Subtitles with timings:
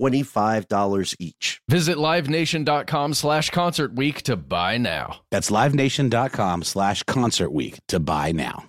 [0.00, 1.60] $25 each.
[1.68, 5.20] Visit livenation.com slash concert week to buy now.
[5.30, 8.64] That's livenation.com slash concert week to buy now.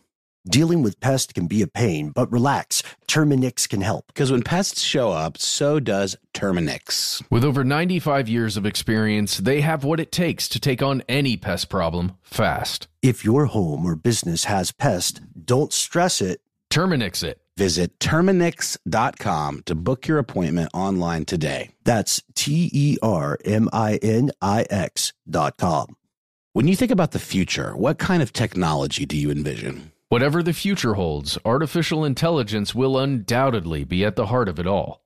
[0.49, 2.81] Dealing with pests can be a pain, but relax.
[3.07, 4.07] Terminix can help.
[4.07, 7.21] Because when pests show up, so does Terminix.
[7.29, 11.37] With over 95 years of experience, they have what it takes to take on any
[11.37, 12.87] pest problem fast.
[13.03, 16.41] If your home or business has pests, don't stress it.
[16.71, 17.39] Terminix it.
[17.61, 21.69] Visit Terminix.com to book your appointment online today.
[21.83, 25.95] That's T E R M I N I X dot com.
[26.53, 29.91] When you think about the future, what kind of technology do you envision?
[30.09, 35.05] Whatever the future holds, artificial intelligence will undoubtedly be at the heart of it all.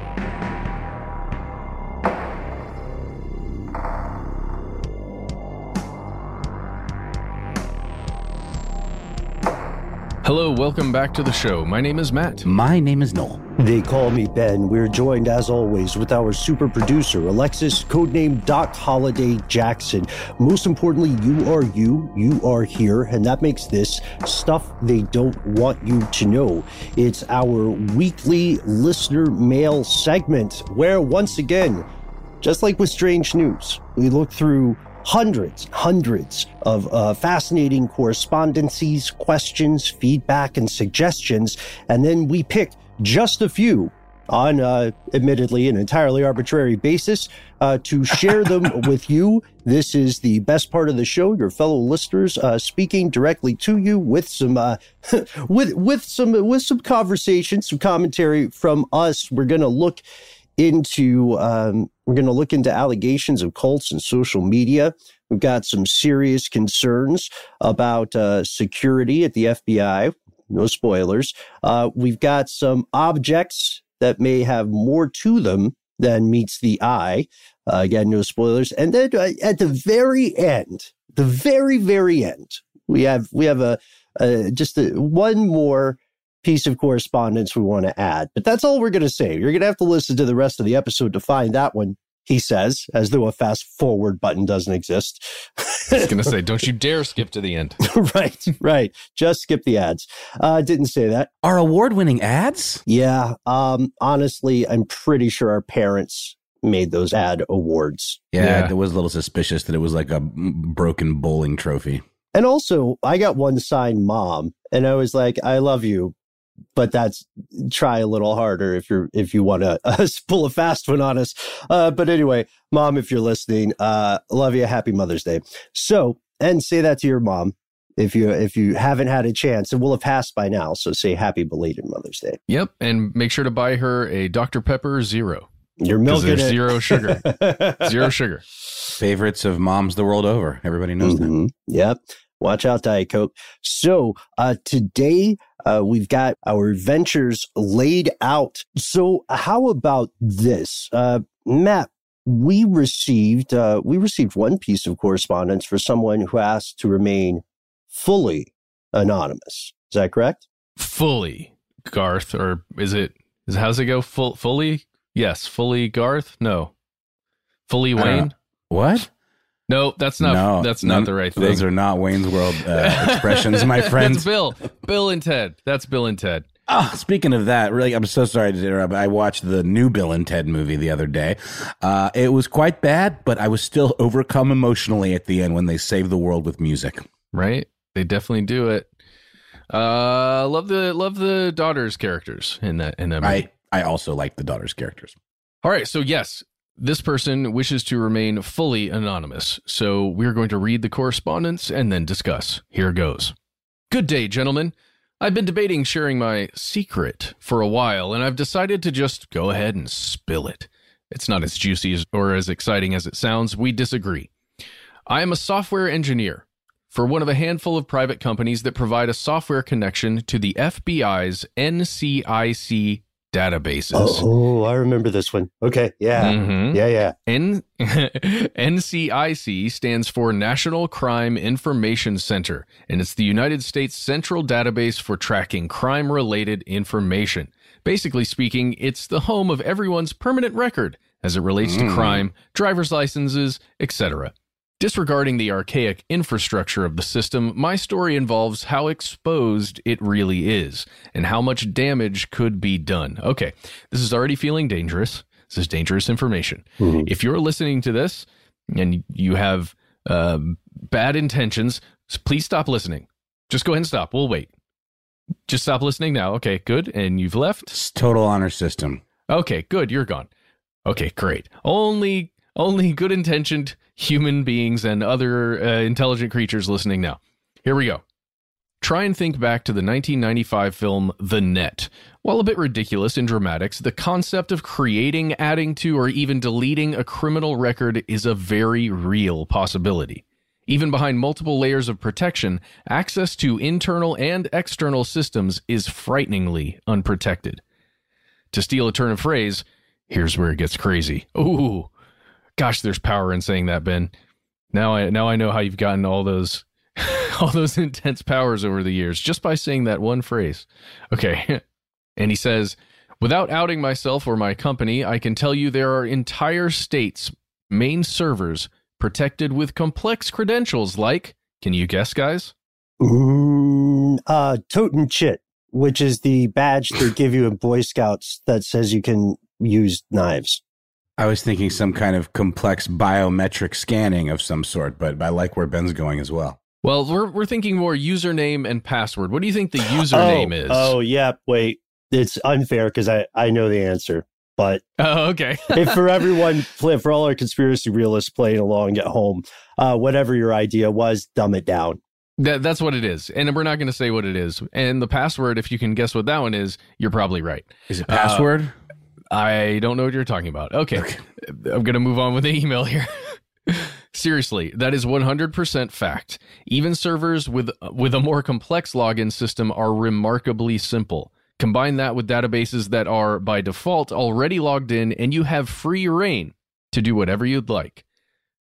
[10.33, 11.65] Hello, welcome back to the show.
[11.65, 12.45] My name is Matt.
[12.45, 13.41] My name is Noel.
[13.59, 14.69] They call me Ben.
[14.69, 20.05] We're joined, as always, with our super producer, Alexis, codename Doc Holiday Jackson.
[20.39, 25.35] Most importantly, you are you, you are here, and that makes this stuff they don't
[25.47, 26.63] want you to know.
[26.95, 31.83] It's our weekly listener mail segment where, once again,
[32.39, 39.87] just like with strange news, we look through hundreds, hundreds of uh, fascinating correspondences, questions,
[39.87, 41.57] feedback, and suggestions,
[41.89, 43.91] and then we pick just a few
[44.31, 47.27] on, uh, admittedly, an entirely arbitrary basis
[47.59, 49.43] uh, to share them with you.
[49.65, 51.33] This is the best part of the show.
[51.33, 54.77] Your fellow listeners uh, speaking directly to you with some uh,
[55.49, 59.29] with with some with some conversation, some commentary from us.
[59.29, 60.01] We're going to look
[60.57, 64.93] into um, we're going to look into allegations of cults and social media.
[65.29, 67.29] We've got some serious concerns
[67.61, 70.13] about uh, security at the FBI.
[70.49, 71.33] No spoilers.
[71.63, 77.27] Uh, we've got some objects that may have more to them than meets the eye.
[77.71, 78.71] Uh, again, no spoilers.
[78.73, 82.51] And then uh, at the very end, the very very end,
[82.87, 83.79] we have we have a,
[84.51, 85.97] just a, one more
[86.43, 88.29] piece of correspondence we want to add.
[88.35, 89.37] But that's all we're going to say.
[89.37, 91.75] You're going to have to listen to the rest of the episode to find that
[91.75, 95.23] one, he says, as though a fast forward button doesn't exist.
[95.57, 95.63] I
[95.95, 97.75] was going to say, don't you dare skip to the end.
[98.15, 98.95] right, right.
[99.15, 100.07] Just skip the ads.
[100.39, 101.29] Uh, didn't say that.
[101.43, 102.81] Our award winning ads?
[102.85, 103.33] Yeah.
[103.45, 108.21] Um, honestly, I'm pretty sure our parents made those ad awards.
[108.31, 108.69] Yeah, Yeah.
[108.69, 112.01] it was a little suspicious that it was like a broken bowling trophy.
[112.33, 116.13] And also, I got one signed mom, and I was like, I love you,
[116.75, 117.25] but that's
[117.71, 121.01] try a little harder if you're if you want to uh, pull a fast one
[121.01, 121.33] on us.
[121.69, 124.65] Uh, but anyway, mom, if you're listening, uh, love you.
[124.65, 125.39] Happy Mother's Day.
[125.73, 127.53] So, and say that to your mom
[127.97, 130.73] if you if you haven't had a chance, and we'll have passed by now.
[130.73, 132.37] So say Happy belated Mother's Day.
[132.47, 134.61] Yep, and make sure to buy her a Dr.
[134.61, 135.49] Pepper Zero.
[135.77, 136.49] You're 'Cause milking it.
[136.49, 137.19] zero sugar.
[137.89, 138.43] Zero sugar.
[138.45, 140.59] Favorites of moms the world over.
[140.63, 141.47] Everybody knows them.
[141.47, 141.49] Mhm.
[141.67, 141.97] Yep.
[142.41, 143.35] Watch out, Diet Coke.
[143.61, 148.63] So uh, today uh, we've got our ventures laid out.
[148.75, 151.91] So how about this, uh, Matt?
[152.25, 157.41] We received uh, we received one piece of correspondence for someone who asked to remain
[157.89, 158.53] fully
[158.93, 159.73] anonymous.
[159.91, 160.47] Is that correct?
[160.77, 161.55] Fully,
[161.89, 163.13] Garth, or is it?
[163.47, 164.01] Is how's it go?
[164.01, 164.85] Full, fully?
[165.15, 166.37] Yes, fully Garth.
[166.39, 166.73] No,
[167.69, 168.35] fully Wayne.
[168.69, 169.09] What?
[169.71, 170.33] No, that's not.
[170.33, 171.43] no, that's not none- the right thing.
[171.43, 174.17] Those are not Wayne's World uh, expressions, my friends.
[174.17, 174.55] That's Bill.
[174.85, 175.55] Bill and Ted.
[175.65, 176.43] That's Bill and Ted.
[176.67, 178.93] Oh, speaking of that, really, I'm so sorry to interrupt.
[178.93, 181.35] I watched the new Bill and Ted movie the other day.
[181.81, 185.65] Uh, it was quite bad, but I was still overcome emotionally at the end when
[185.65, 186.99] they save the world with music.
[187.33, 187.67] Right?
[187.95, 188.87] They definitely do it.
[189.73, 193.49] Uh, love the love the daughter's characters in that in that movie.
[193.71, 195.15] I I also like the daughter's characters.
[195.63, 196.43] All right, so yes,
[196.81, 199.59] this person wishes to remain fully anonymous.
[199.67, 202.63] So we're going to read the correspondence and then discuss.
[202.69, 203.35] Here goes.
[203.91, 204.73] Good day, gentlemen.
[205.19, 209.51] I've been debating sharing my secret for a while, and I've decided to just go
[209.51, 210.67] ahead and spill it.
[211.11, 213.55] It's not as juicy as, or as exciting as it sounds.
[213.55, 214.31] We disagree.
[215.05, 216.47] I am a software engineer
[216.89, 220.55] for one of a handful of private companies that provide a software connection to the
[220.55, 223.93] FBI's NCIC databases.
[224.21, 225.49] Oh, I remember this one.
[225.61, 226.75] Okay, yeah, Mhm.
[226.75, 227.13] yeah, yeah.
[227.27, 235.01] N- NCIC stands for National Crime Information Center, and it's the United States central database
[235.01, 237.47] for tracking crime related information.
[237.83, 242.91] Basically speaking, it's the home of everyone's permanent record as it relates to crime, driver's
[242.91, 244.33] licenses, etc.
[244.81, 250.87] Disregarding the archaic infrastructure of the system, my story involves how exposed it really is
[251.13, 253.19] and how much damage could be done.
[253.21, 253.53] Okay,
[253.91, 255.23] this is already feeling dangerous.
[255.47, 256.65] This is dangerous information.
[257.07, 258.25] If you're listening to this
[258.75, 259.75] and you have
[260.09, 261.79] um, bad intentions,
[262.25, 263.05] please stop listening.
[263.49, 264.15] Just go ahead and stop.
[264.15, 264.49] We'll wait.
[265.47, 266.33] Just stop listening now.
[266.33, 266.89] Okay, good.
[266.95, 267.65] And you've left?
[267.69, 269.03] It's total honor system.
[269.29, 269.91] Okay, good.
[269.91, 270.29] You're gone.
[270.87, 271.49] Okay, great.
[271.63, 277.19] Only only good intentioned human beings and other uh, intelligent creatures listening now.
[277.63, 278.01] Here we go.
[278.81, 281.87] Try and think back to the 1995 film The Net.
[282.23, 286.95] While a bit ridiculous in dramatics, the concept of creating, adding to, or even deleting
[286.95, 290.25] a criminal record is a very real possibility.
[290.65, 292.59] Even behind multiple layers of protection,
[292.89, 297.61] access to internal and external systems is frighteningly unprotected.
[298.53, 299.63] To steal a turn of phrase,
[300.07, 301.25] here's where it gets crazy.
[301.37, 301.90] Ooh,
[302.61, 304.11] gosh, there's power in saying that, Ben.
[304.71, 306.63] Now I now I know how you've gotten all those
[307.41, 310.67] all those intense powers over the years just by saying that one phrase.
[311.11, 311.61] Okay.
[312.17, 312.75] And he says,
[313.21, 317.31] without outing myself or my company, I can tell you there are entire states'
[317.69, 318.67] main servers
[318.99, 322.53] protected with complex credentials like, can you guess, guys?
[323.01, 325.41] Mm, uh, totem chit,
[325.71, 330.03] which is the badge they give you in Boy Scouts that says you can use
[330.11, 330.61] knives.
[331.21, 335.55] I was thinking some kind of complex biometric scanning of some sort, but I like
[335.55, 336.59] where Ben's going as well.
[336.81, 339.31] Well, we're, we're thinking more username and password.
[339.31, 340.67] What do you think the username oh, is?
[340.71, 341.33] Oh, yeah.
[341.45, 341.79] Wait,
[342.09, 344.25] it's unfair because I, I know the answer.
[344.57, 345.57] But Oh, okay.
[345.69, 349.43] if for everyone, for all our conspiracy realists playing along at home,
[349.77, 352.01] uh, whatever your idea was, dumb it down.
[352.39, 353.29] That, that's what it is.
[353.29, 354.63] And we're not going to say what it is.
[354.73, 357.63] And the password, if you can guess what that one is, you're probably right.
[357.89, 358.73] Is it Uh, password?
[359.31, 360.73] I don't know what you're talking about.
[360.73, 361.01] Okay.
[361.47, 363.07] I'm going to move on with the email here.
[364.13, 366.37] Seriously, that is 100% fact.
[366.67, 371.31] Even servers with with a more complex login system are remarkably simple.
[371.59, 376.07] Combine that with databases that are by default already logged in and you have free
[376.07, 376.53] reign
[376.91, 378.03] to do whatever you'd like.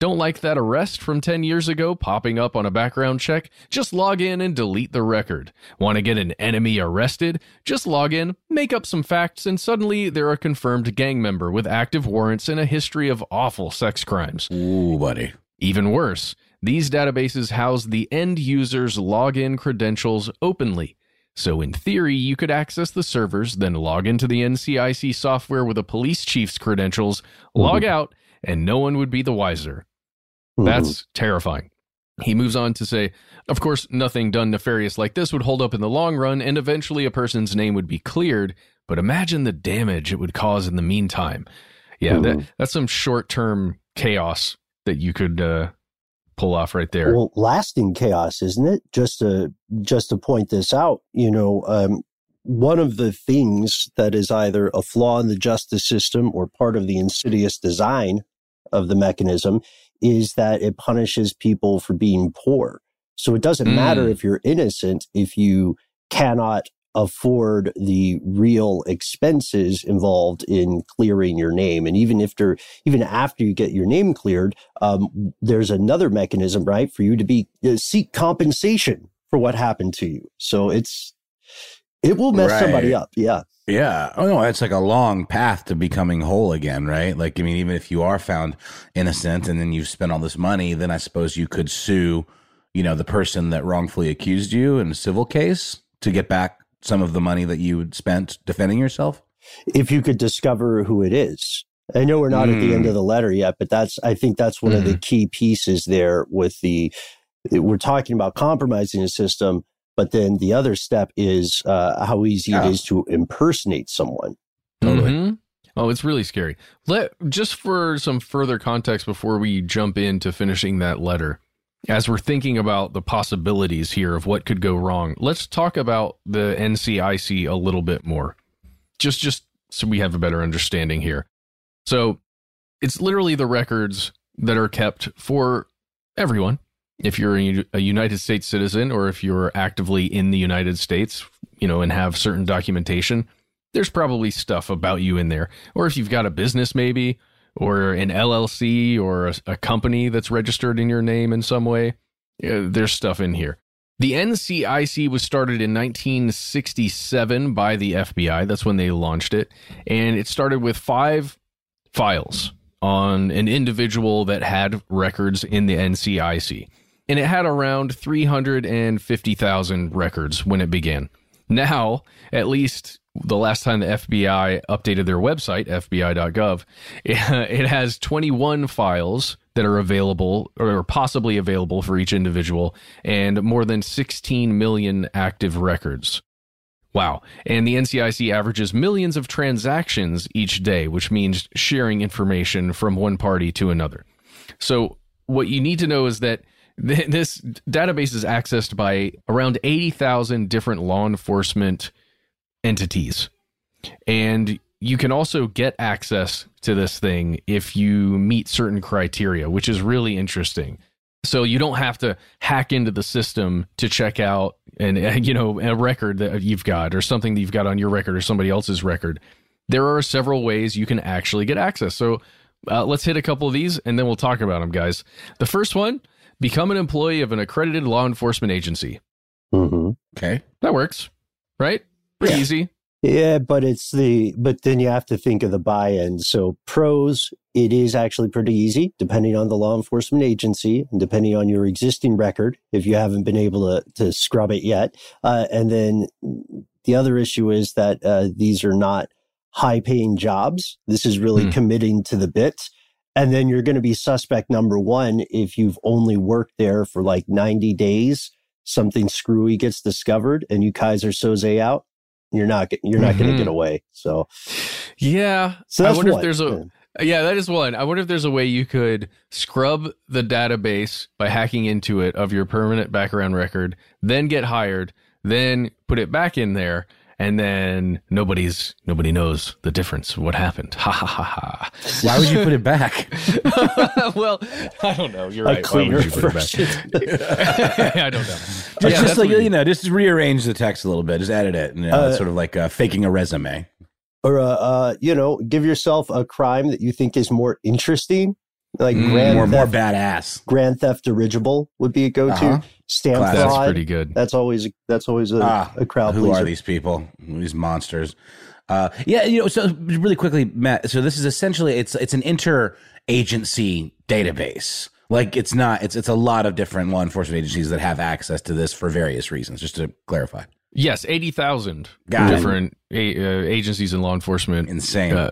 [0.01, 3.51] Don't like that arrest from 10 years ago popping up on a background check?
[3.69, 5.53] Just log in and delete the record.
[5.81, 7.43] Want to get an enemy arrested?
[7.65, 11.67] Just log in, make up some facts, and suddenly they're a confirmed gang member with
[11.67, 14.49] active warrants and a history of awful sex crimes.
[14.53, 15.33] Ooh, buddy.
[15.59, 20.97] Even worse, these databases house the end user's login credentials openly.
[21.35, 25.77] So, in theory, you could access the servers, then log into the NCIC software with
[25.77, 27.21] a police chief's credentials,
[27.53, 28.15] log out,
[28.45, 29.85] and no one would be the wiser.
[30.65, 31.71] That's terrifying.
[32.23, 33.13] He moves on to say,
[33.49, 36.59] of course, nothing done nefarious like this would hold up in the long run, and
[36.59, 38.55] eventually a person's name would be cleared.
[38.89, 41.47] But imagine the damage it would cause in the meantime.
[42.01, 45.71] Yeah, that, that's some short term chaos that you could uh,
[46.37, 47.15] pull off right there.
[47.15, 48.83] Well, lasting chaos, isn't it?
[48.93, 52.03] Just to just to point this out, you know, um,
[52.43, 56.77] one of the things that is either a flaw in the justice system or part
[56.77, 58.21] of the insidious design
[58.73, 59.61] of the mechanism
[60.01, 62.81] is that it punishes people for being poor.
[63.17, 63.75] So it doesn't Mm.
[63.75, 65.77] matter if you're innocent if you
[66.11, 71.87] cannot afford the real expenses involved in clearing your name.
[71.87, 76.65] And even if they're, even after you get your name cleared, um, there's another mechanism,
[76.65, 80.29] right, for you to be uh, seek compensation for what happened to you.
[80.39, 81.15] So it's
[82.03, 83.11] it will mess somebody up.
[83.17, 83.43] Yeah.
[83.67, 84.13] Yeah.
[84.17, 87.17] Oh no, it's like a long path to becoming whole again, right?
[87.17, 88.57] Like I mean, even if you are found
[88.95, 92.25] innocent and then you've spent all this money, then I suppose you could sue,
[92.73, 96.59] you know, the person that wrongfully accused you in a civil case to get back
[96.81, 99.23] some of the money that you spent defending yourself.
[99.75, 101.65] if you could discover who it is.
[101.95, 102.89] I know we're not at the end Mm.
[102.89, 106.27] of the letter yet, but that's I think that's one of the key pieces there
[106.31, 106.93] with the
[107.51, 109.65] we're talking about compromising the system,
[109.99, 112.65] but then the other step is uh, how easy Yeah.
[112.65, 114.37] it is to impersonate someone.
[114.81, 115.11] Totally.
[115.11, 115.39] Mhm.
[115.77, 116.57] Oh, it's really scary.
[116.87, 121.41] Let just for some further context before we jump into finishing that letter.
[121.89, 126.19] As we're thinking about the possibilities here of what could go wrong, let's talk about
[126.25, 128.37] the NCIC a little bit more.
[129.01, 131.27] Just just so we have a better understanding here.
[131.87, 132.21] So,
[132.81, 135.67] it's literally the records that are kept for
[136.17, 136.61] everyone.
[136.99, 137.37] If you're
[137.73, 141.25] a United States citizen or if you're actively in the United States,
[141.59, 143.29] you know, and have certain documentation,
[143.73, 145.49] there's probably stuff about you in there.
[145.75, 147.19] Or if you've got a business, maybe,
[147.55, 151.95] or an LLC or a, a company that's registered in your name in some way,
[152.43, 153.59] yeah, there's stuff in here.
[154.01, 158.47] The NCIC was started in 1967 by the FBI.
[158.47, 159.53] That's when they launched it.
[159.89, 161.37] And it started with five
[161.93, 166.69] files on an individual that had records in the NCIC.
[167.09, 171.09] And it had around 350,000 records when it began.
[171.49, 176.65] Now, at least the last time the FBI updated their website, fbi.gov,
[177.05, 182.75] it has 21 files that are available or possibly available for each individual
[183.05, 186.23] and more than 16 million active records.
[186.93, 187.23] Wow.
[187.45, 193.19] And the NCIC averages millions of transactions each day, which means sharing information from one
[193.19, 194.05] party to another.
[194.59, 199.59] So, what you need to know is that th- this database is accessed by around
[199.65, 201.91] 80,000 different law enforcement
[202.63, 203.29] entities.
[204.07, 209.69] And you can also get access to this thing if you meet certain criteria, which
[209.69, 210.79] is really interesting.
[211.25, 215.61] So you don't have to hack into the system to check out and you know
[215.61, 218.51] a record that you've got or something that you've got on your record or somebody
[218.51, 219.19] else's record.
[219.69, 221.95] There are several ways you can actually get access.
[221.95, 222.23] So
[222.71, 225.03] uh, let's hit a couple of these and then we'll talk about them, guys.
[225.41, 226.01] The first one:
[226.41, 229.01] become an employee of an accredited law enforcement agency.
[229.53, 230.43] hmm Okay.
[230.63, 231.11] That works,
[231.59, 231.83] right?
[232.19, 232.41] Pretty Yeah.
[232.41, 232.69] easy.
[233.01, 236.19] Yeah, but it's the but then you have to think of the buy-in.
[236.19, 241.37] So pros, it is actually pretty easy, depending on the law enforcement agency and depending
[241.37, 242.59] on your existing record.
[242.73, 246.09] If you haven't been able to to scrub it yet, uh, and then
[246.85, 249.11] the other issue is that uh, these are not
[249.51, 250.77] high-paying jobs.
[250.89, 251.51] This is really Hmm.
[251.51, 252.69] committing to the bit.
[253.19, 257.03] And then you're going to be suspect number one if you've only worked there for
[257.03, 258.31] like 90 days.
[258.63, 261.85] Something screwy gets discovered, and you Keyser Soze out
[262.31, 263.33] you're not you're not going Mhm.
[263.33, 263.83] to get away.
[263.93, 264.29] So,
[264.99, 265.55] Yeah.
[265.67, 266.21] so I that's wonder one.
[266.21, 266.69] if there's a
[267.01, 267.75] yeah, that is one.
[267.75, 272.15] I wonder if there's a way you could scrub the database by hacking into it
[272.17, 274.93] of your permanent background record, then get hired,
[275.25, 276.87] then put it back in there,
[277.19, 280.17] and then nobody's nobody knows the difference.
[280.17, 280.75] of What happened?
[280.75, 281.71] Ha ha ha ha.
[282.03, 283.09] Why would you put it back?
[284.15, 284.39] well,
[284.83, 285.29] I don't know.
[285.29, 285.55] You're a right.
[285.55, 287.97] Why would cleaner you put it back?
[287.97, 288.37] I don't know.
[288.37, 291.31] Just, Yeah, just like what- you know, just rearrange the text a little bit, just
[291.31, 291.75] edit it.
[291.77, 293.67] You know, Uh, sort of like uh, faking a resume.
[294.25, 298.37] or uh, uh, you know, give yourself a crime that you think is more interesting,
[298.79, 300.45] like Mm, grand More, more badass.
[300.47, 302.33] Grand theft dirigible would be a go-to.
[302.35, 302.61] Uh-huh.
[302.87, 303.39] Stamp Classic.
[303.39, 304.15] That's pretty good.
[304.15, 306.41] That's always that's always a, Ah, a crowd Who pleaser.
[306.41, 307.07] are these people?
[307.19, 308.17] These monsters.
[308.69, 309.49] Uh, yeah, you know.
[309.49, 310.91] So really quickly, Matt.
[310.91, 312.23] So this is essentially it's it's an
[313.09, 314.89] interagency database.
[315.11, 315.83] Like it's not.
[315.83, 318.91] It's it's a lot of different law enforcement agencies that have access to this for
[318.91, 319.61] various reasons.
[319.61, 325.15] Just to clarify, Yes, eighty thousand Got different a, uh, agencies and law enforcement insane.
[325.15, 325.31] uh,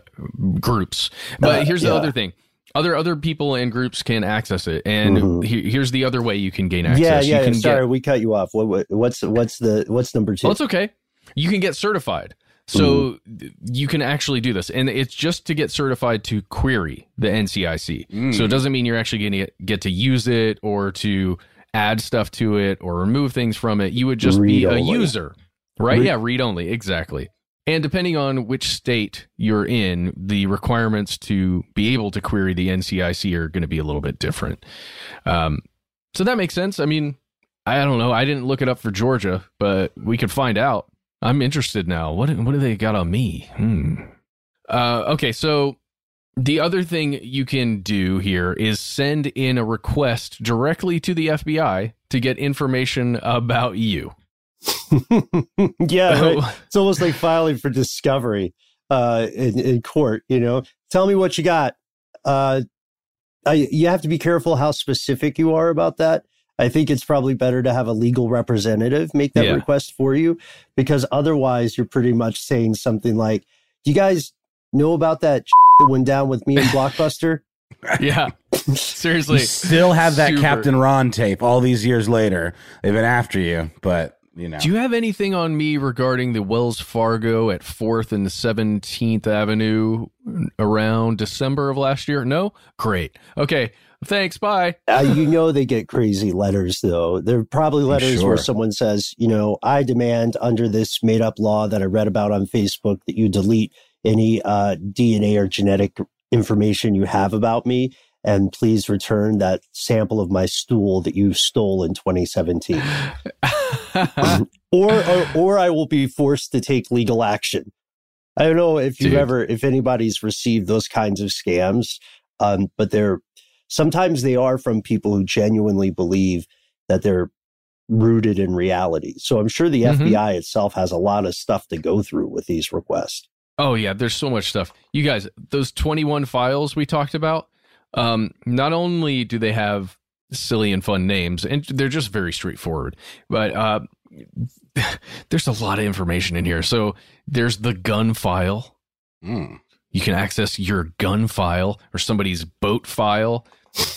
[0.61, 1.11] groups.
[1.41, 1.95] But Uh, here's the yeah.
[1.95, 2.33] other thing:
[2.77, 5.45] other other people and groups can access it, and Mhm.
[5.45, 7.03] he- here's the other way you can gain access.
[7.05, 7.39] yeah, yeah.
[7.41, 8.51] you can sorry, Get, we cut you off.
[8.53, 10.47] What, what what's what's the what's number two?
[10.47, 10.91] well, it's okay.
[11.35, 12.35] You can get certified.
[12.69, 17.07] So th- you can actually do this, and it's just to get certified to query
[17.17, 18.09] the NCIC.
[18.13, 18.35] Mm.
[18.35, 21.39] So it doesn't mean you're actually going to get, to use it or to
[21.75, 23.93] add stuff to it or remove things from it.
[23.93, 25.37] You would just be Read a user,
[25.79, 25.99] right?
[25.99, 27.29] Read- yeah, read only, exactly.
[27.67, 32.69] And depending on which state you're in, the requirements to be able to query the
[32.69, 34.65] NCIC are going to be a little bit different.
[35.25, 35.61] Um,
[36.15, 36.79] so that makes sense.
[36.79, 37.17] I mean,
[37.67, 38.13] I don't know.
[38.13, 40.87] I didn't look it up for Georgia, but we could find out.
[41.21, 42.13] I'm interested now.
[42.13, 43.51] What what do they got on me?
[43.57, 44.03] Hmm.
[44.69, 45.77] Uh, okay, so
[46.37, 51.29] the other thing you can do here is send in a request directly to the
[51.29, 54.15] FBI to get information about you.
[55.89, 56.55] yeah, right.
[56.67, 58.55] it's almost like filing for discovery
[58.91, 60.23] uh, in, in court.
[60.29, 61.77] You know, tell me what you got.
[62.25, 62.63] Uh,
[63.47, 66.25] I, you have to be careful how specific you are about that.
[66.59, 69.53] I think it's probably better to have a legal representative make that Yeah.
[69.53, 70.39] request for you
[70.77, 73.45] because otherwise you're pretty much saying something like,
[73.85, 74.33] "Do you guys
[74.73, 75.45] know about that
[75.79, 77.41] that went down with me and Blockbuster?"
[78.01, 78.31] Yeah,
[78.75, 79.41] seriously.
[79.41, 82.55] You still have that super- Captain Ron tape all these years later.
[82.83, 84.59] They've been after you, but you know.
[84.59, 90.07] Do you have anything on me regarding the Wells Fargo at 4th and 17th Avenue
[90.59, 92.25] around December of last year?
[92.25, 92.53] No?
[92.79, 93.19] Great.
[93.37, 93.73] Okay.
[94.05, 94.37] Thanks.
[94.37, 94.77] Bye.
[94.89, 97.21] uh, you know they get crazy letters though.
[97.21, 101.67] They're probably letters where someone says, you know, I demand under this made up law
[101.67, 103.73] that I read about on Facebook that you delete
[104.05, 105.97] any uh, DNA or genetic
[106.31, 107.91] information you have about me.
[108.25, 112.83] And please return that sample of my stool that you stole in 2017.
[114.73, 117.73] or, or or I will be forced to take legal action.
[118.37, 119.19] I don't know if you've Dude.
[119.19, 121.99] ever if anybody's received those kinds of scams,
[122.41, 123.21] um, but they're
[123.69, 126.47] sometimes they are from people who genuinely believe
[126.89, 127.31] that they're
[127.89, 129.15] rooted in reality.
[129.19, 130.11] So I'm sure the Mhm.
[130.11, 133.29] FBI itself has a lot of stuff to go through with these requests.
[133.59, 134.73] Oh yeah, there's so much stuff.
[134.93, 137.49] You guys, those 21 files we talked about,
[137.95, 139.97] um, not only do they have
[140.33, 142.97] silly and fun names, and they're just very straightforward,
[143.29, 143.81] but uh,
[145.31, 146.63] there's a lot of information in here.
[146.63, 146.95] So
[147.27, 148.77] there's the gun file.
[149.25, 149.61] Mm.
[149.91, 153.47] You can access your gun file or somebody's boat file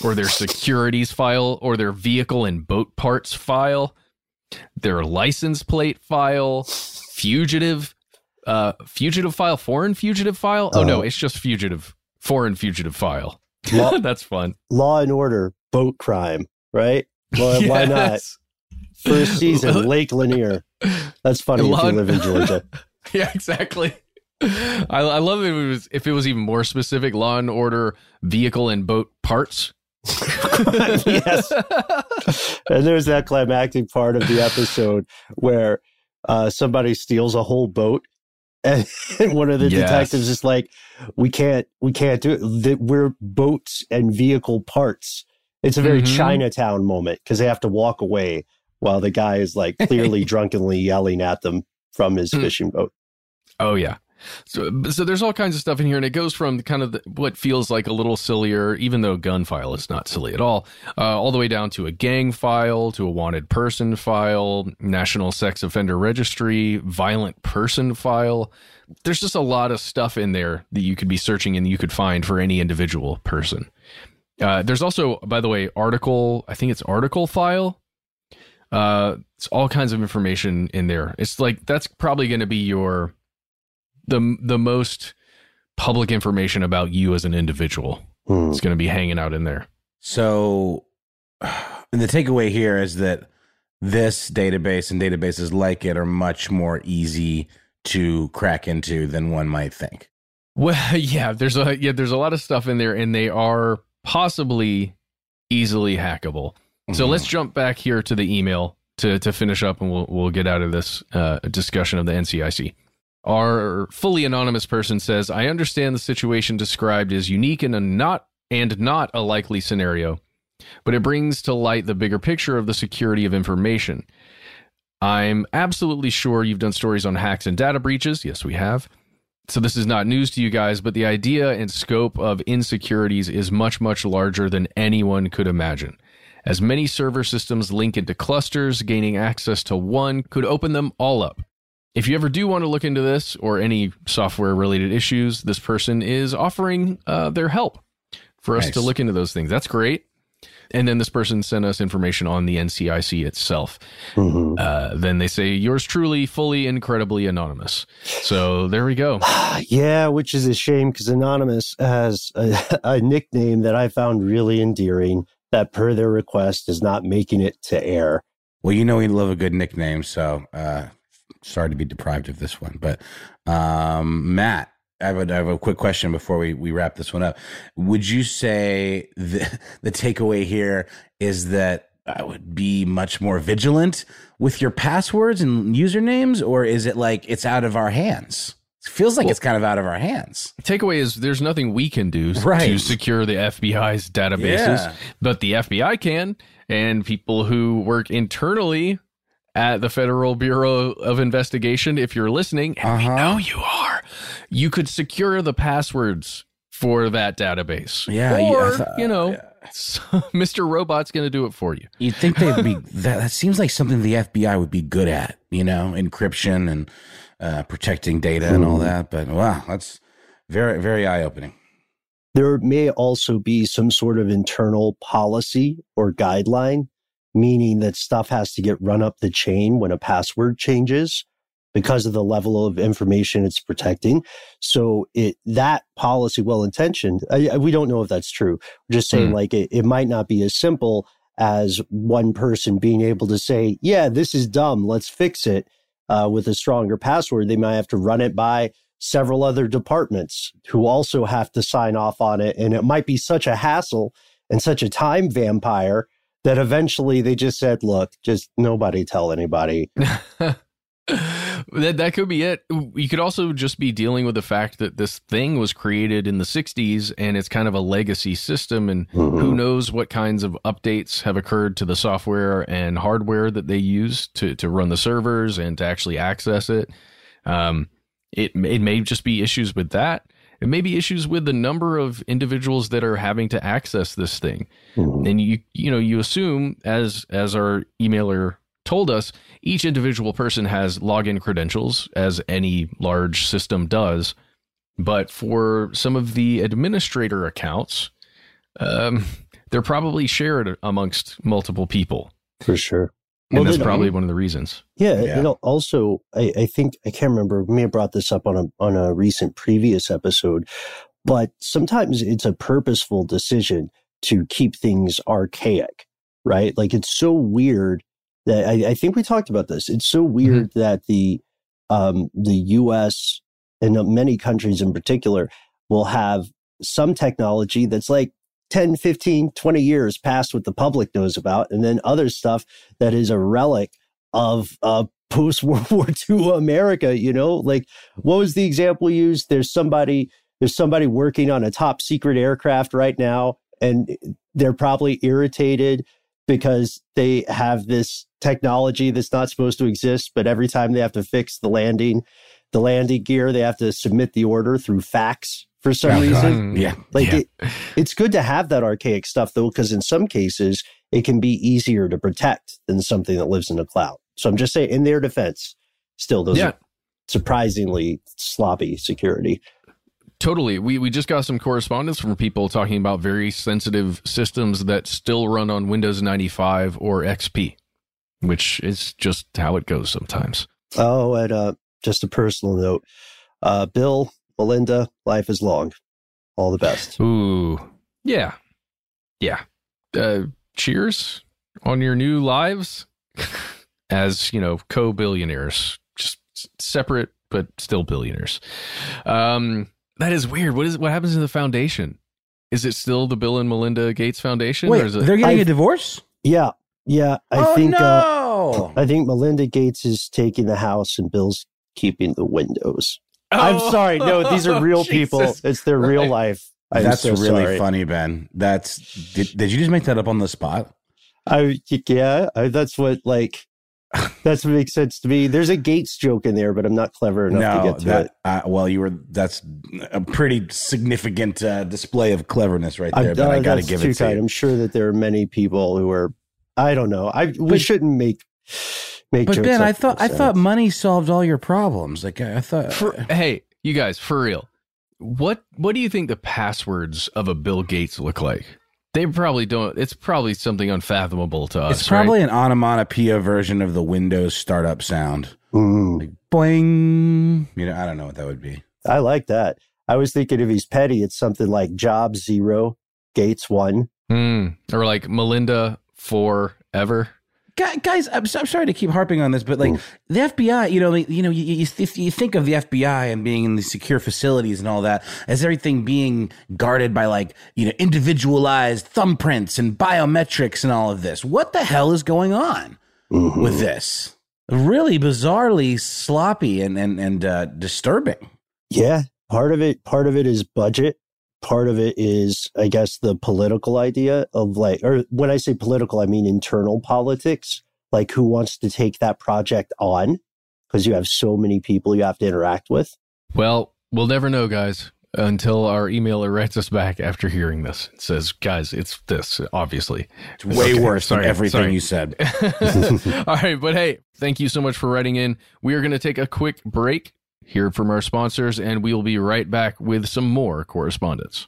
[0.03, 3.96] or their securities file or their vehicle and boat parts file,
[4.79, 7.96] their license plate file, fugitive
[8.48, 10.72] uh fugitive file, foreign fugitive file.
[10.74, 11.01] Oh no, Oh.
[11.01, 13.38] it's just fugitive foreign fugitive file.
[13.73, 14.55] Law, That's fun.
[14.69, 17.05] law and order, boat crime, right?
[17.38, 18.19] Well, why not?
[19.03, 20.63] First season, Lake Lanier.
[21.23, 22.63] That's funny Law if you live in Georgia.
[23.13, 23.93] yeah, exactly.
[24.41, 27.13] I, I love if it was if it was even more specific.
[27.13, 29.73] Law and Order vehicle and boat parts.
[31.05, 31.51] yes.
[32.69, 35.05] and there's that climactic part of the episode
[35.36, 35.81] where
[36.27, 38.05] uh, somebody steals a whole boat
[38.63, 38.86] and
[39.34, 39.82] one of the Yes.
[39.89, 40.69] detectives is like
[41.15, 42.32] we can't we can't do
[42.65, 45.26] it we're boats and vehicle parts
[45.63, 46.15] it's a very Mhm.
[46.17, 48.45] chinatown moment because they have to walk away
[48.80, 52.41] while the guy is like clearly drunkenly yelling at them from his Mm.
[52.41, 52.91] fishing boat
[53.62, 53.98] Oh yeah.
[54.45, 56.91] So, so there's all kinds of stuff in here, and it goes from kind of
[56.91, 60.41] the, what feels like a little sillier, even though gun file is not silly at
[60.41, 60.65] all,
[60.97, 65.32] uh, all the way down to a gang file, to a wanted person file, national
[65.32, 68.51] sex offender registry, violent person file.
[69.03, 71.77] There's just a lot of stuff in there that you could be searching and you
[71.77, 73.69] could find for any individual person.
[74.41, 76.45] Uh, there's also, by the way, article.
[76.47, 77.79] I think it's article file.
[78.71, 81.15] Uh, it's all kinds of information in there.
[81.17, 83.13] It's like that's probably going to be your
[84.10, 85.13] the the most
[85.78, 88.04] public information about you as an individual.
[88.28, 89.65] It's going to be hanging out in there.
[90.02, 90.86] So,
[91.41, 93.30] and the takeaway here is that
[93.82, 97.48] this database and databases like it are much more easy
[97.86, 100.12] to crack into than one might think.
[100.56, 103.80] Well, yeah, there's a yeah, there's a lot of stuff in there, and they are
[104.04, 104.95] possibly
[105.50, 106.54] easily hackable.
[106.93, 107.10] So Mhm.
[107.10, 110.45] let's jump back here to the email to to finish up, and we'll we'll get
[110.45, 112.74] out of this uh, discussion of the NCIC.
[113.23, 118.79] Our fully anonymous person says, "I understand the situation described is unique and not and
[118.79, 120.19] not a likely scenario,
[120.84, 124.03] but it brings to light the bigger picture of the security of information.
[125.01, 128.25] I'm absolutely sure you've done stories on hacks and data breaches.
[128.25, 128.89] Yes, we have."
[129.47, 133.29] So this is not news to you guys, but the idea and scope of insecurities
[133.29, 135.97] is much, much larger than anyone could imagine.
[136.45, 141.23] As many server systems link into clusters, gaining access to one could open them all
[141.23, 141.41] up.
[141.95, 145.60] If you ever do want to look into this or any software related issues, this
[145.60, 147.80] person is offering uh, their help
[148.41, 148.73] for us Nice.
[148.75, 149.49] to look into those things.
[149.49, 150.06] That's great.
[150.71, 153.80] And then this person sent us information on the NCIC itself.
[154.13, 154.58] Mhm.
[154.60, 157.88] Uh, then they say, yours truly, fully, incredibly anonymous.
[158.04, 159.19] So there we go.
[159.67, 164.62] Yeah, which is a shame because Anonymous has a, a nickname that I found really
[164.62, 168.21] endearing that, per their request, is not making it to air.
[168.63, 170.86] Well, you know we love a good nickname, so uh,
[171.43, 172.78] sorry to be deprived of this one.
[172.80, 173.02] But
[173.45, 174.71] um, Matt,
[175.02, 177.38] I have, a, I have a quick question before we, we wrap this one up.
[177.75, 180.88] Would you say the, the takeaway here
[181.19, 184.04] is that I would be much more vigilant
[184.39, 188.56] with your passwords and usernames, or is it like it's out of our hands?
[188.86, 190.54] It feels like Well- it's kind of out of our hands.
[190.63, 192.65] Takeaway is there's nothing we can do Right.
[192.67, 194.93] to secure the FBI's databases, Yeah.
[195.21, 196.36] but the FBI can,
[196.67, 198.97] and people who work internally
[199.60, 203.15] at the Federal Bureau of Investigation, if you're listening, and we Uh-huh.
[203.15, 204.02] know you are,
[204.50, 208.08] you could secure the passwords for that database.
[208.08, 209.41] Yeah, yeah, or thought- you know, yeah.
[210.34, 210.65] Mr.
[210.67, 211.88] Robot's going to do it for you.
[211.98, 215.38] You'd think they'd be that, that seems like something the FBI would be good at,
[215.52, 216.89] you know, encryption and
[217.41, 219.12] uh, protecting data and all that.
[219.12, 220.00] But wow, that's
[220.50, 221.54] very, very eye opening.
[222.34, 226.88] There may also be some sort of internal policy or guideline,
[227.33, 231.25] meaning that stuff has to get run up the chain when a password changes
[231.73, 234.23] because of the level of information it's protecting.
[234.59, 238.59] So it that policy, well intentioned, we don't know if that's true.
[238.89, 239.33] We're just saying Hmm.
[239.33, 243.77] like it, it might not be as simple as one person being able to say,
[243.81, 244.85] "Yeah, this is dumb.
[244.85, 245.67] Let's fix it."
[246.09, 250.51] Uh, with a stronger password, they might have to run it by several other departments
[250.69, 252.57] who also have to sign off on it.
[252.57, 254.13] And it might be such a hassle
[254.49, 256.07] and such a time vampire
[256.43, 259.91] that eventually they just said, look, just nobody tell anybody.
[261.73, 262.63] that that could be it.
[262.69, 266.38] You could also just be dealing with the fact that this thing was created in
[266.38, 270.58] the 60s and it's kind of a legacy system and who knows what kinds of
[270.65, 274.97] updates have occurred to the software and hardware that they use to to run the
[274.97, 276.89] servers and to actually access it.
[277.45, 277.89] Um
[278.32, 280.25] it it may just be issues with that.
[280.62, 284.39] It may be issues with the number of individuals that are having to access this
[284.39, 285.28] thing Mhm.
[285.30, 290.65] and you you know you assume as as our emailer told us each individual person
[290.65, 294.34] has login credentials as any large system does
[294.98, 298.10] but for some of the administrator accounts
[298.80, 299.26] um,
[299.69, 303.12] they're probably shared amongst multiple people For sure.
[303.51, 305.38] And Well, that's then- probably one of the reasons Yeah, Yeah.
[305.38, 307.63] you know, also, I, I think I can't remember.
[307.63, 310.67] We may have brought this up on a on a recent previous episode,
[311.25, 313.89] but sometimes it's a purposeful decision
[314.23, 316.05] to keep things archaic,
[316.45, 316.77] right?
[316.77, 318.03] Like it's so weird
[318.45, 319.89] that I, I think we talked about this.
[319.89, 321.39] It's so weird that the
[321.89, 323.41] um, the U.S.
[323.81, 325.49] and many countries in particular
[325.89, 326.45] will have
[326.81, 328.31] some technology that's like
[328.69, 332.65] 10, 15, 20 years past what the public knows about, and then other stuff
[332.99, 333.91] that is a relic
[334.34, 337.17] of uh, post World War II America.
[337.17, 337.86] You know, like
[338.17, 339.49] what was the example used?
[339.49, 340.29] There's somebody,
[340.60, 344.17] there's somebody working on a top secret aircraft right now, and
[344.53, 346.05] they're probably irritated
[346.47, 350.32] because they have this technology that's not supposed to exist.
[350.34, 352.23] But every time they have to fix the landing,
[352.71, 356.21] the landing gear, they have to submit the order through fax for some Oh, God.
[356.21, 356.75] reason.
[356.77, 356.95] Yeah.
[357.13, 357.39] Like Yeah.
[357.39, 357.49] it,
[357.95, 361.53] it's good to have that archaic stuff though, because in some cases it can be
[361.67, 364.17] easier to protect than something that lives in the cloud.
[364.35, 365.75] So I'm just saying, in their defense,
[366.17, 366.67] still those Yeah.
[366.69, 366.77] are
[367.27, 369.61] surprisingly sloppy security.
[370.39, 370.79] Totally.
[370.79, 375.47] We we just got some correspondence from people talking about very sensitive systems that still
[375.49, 377.75] run on Windows 95 or XP,
[378.39, 380.67] which is just how it goes sometimes.
[380.97, 383.03] Oh, and uh, just a personal note,
[383.61, 385.93] uh, Bill, Melinda, life is long.
[386.58, 387.19] All the best.
[387.19, 387.80] Ooh.
[388.26, 388.54] Yeah.
[389.39, 389.62] Yeah.
[390.15, 390.43] Uh,
[390.76, 391.43] cheers
[391.84, 393.08] on your new lives
[394.10, 396.39] as, you know, co-billionaires, just
[396.78, 398.60] separate but still billionaires.
[399.26, 400.76] Um that is weird.
[400.76, 402.19] What is what happens in the foundation?
[402.72, 405.54] Is it still the Bill and Melinda Gates Foundation Wait, or is it they're getting
[405.54, 406.22] I've- a divorce?
[406.43, 406.72] Yeah,
[407.06, 407.38] yeah.
[407.50, 408.93] I oh think uh, no!
[408.95, 413.19] I think Melinda Gates is taking the house and Bill's keeping the windows.
[413.51, 414.19] I'm Oh, sorry.
[414.19, 415.39] No, these are real people.
[415.39, 416.31] Jesus It's their real Christ.
[416.31, 416.69] life.
[416.91, 417.77] I'm That's so really sorry.
[417.77, 418.49] funny, Ben.
[418.53, 420.93] That's did, did you just make that up on the spot?
[421.45, 423.65] I yeah, I, that's what like
[424.43, 425.45] that's what makes sense to me.
[425.47, 428.25] There's a Gates joke in there, but I'm not clever enough to get to that
[428.25, 428.31] it.
[428.43, 429.12] uh, well, you were.
[429.29, 429.62] That's
[430.12, 433.35] a pretty significant uh, display of cleverness right I'm- there.
[433.35, 434.38] But I uh, got to give too it to you.
[434.39, 436.33] I'm sure that there are many people who are.
[436.75, 437.27] I don't know.
[437.27, 438.43] I we But- shouldn't make
[439.31, 439.47] make.
[439.47, 442.23] But jokes Ben, I thought I thought money solved all your problems.
[442.23, 442.93] Like I, I thought.
[442.93, 444.67] For, hey, you guys, for real.
[445.19, 448.65] What what do you think the passwords of a Bill Gates look like?
[449.13, 449.97] They probably don't.
[449.97, 451.99] It's probably something unfathomable to us.
[451.99, 452.49] it's probably right?
[452.49, 455.57] an onomatopoeia version of the Windows startup sound.
[455.73, 457.67] mm, Like boing.
[457.75, 458.83] You know, I don't know what that would be.
[459.05, 459.77] I like that.
[460.07, 462.97] I was thinking if he's petty, it's something like Job zero,
[463.35, 464.09] Gates one.
[464.29, 464.67] Hmm.
[464.93, 467.29] or like Melinda forever.
[468.03, 471.13] Guys, I'm, I'm, sorry to keep harping on this, but like the FBI, you know,
[471.13, 474.79] you know, you, you, you think of the FBI and being in the secure facilities
[474.79, 480.83] and all that as everything being guarded by like you know individualized thumbprints and biometrics
[480.83, 481.43] and all of this.
[481.43, 482.97] What the hell is going on
[483.31, 483.61] mm-hmm.
[483.61, 484.35] with this?
[484.69, 488.49] Really bizarrely sloppy and and and uh, disturbing.
[488.89, 490.03] Yeah, part of it.
[490.03, 491.17] Part of it is budget
[491.62, 495.74] part of it is, I guess, the political idea of like, or when I say
[495.74, 500.39] political, I mean internal politics, like who wants to take that project on
[500.88, 503.15] because you have so many people you have to interact with.
[503.54, 508.10] Well, we'll never know, guys, until our emailer writes us back after hearing this.
[508.13, 510.28] It says, guys, it's this, obviously.
[510.56, 511.93] It's way okay, worse sorry, than everything sorry.
[511.93, 512.36] you said.
[513.48, 513.80] All right.
[513.80, 515.58] But hey, thank you so much for writing in.
[515.82, 517.34] We are going to take a quick break
[517.69, 521.67] hear from our sponsors, and we will be right back with some more correspondence.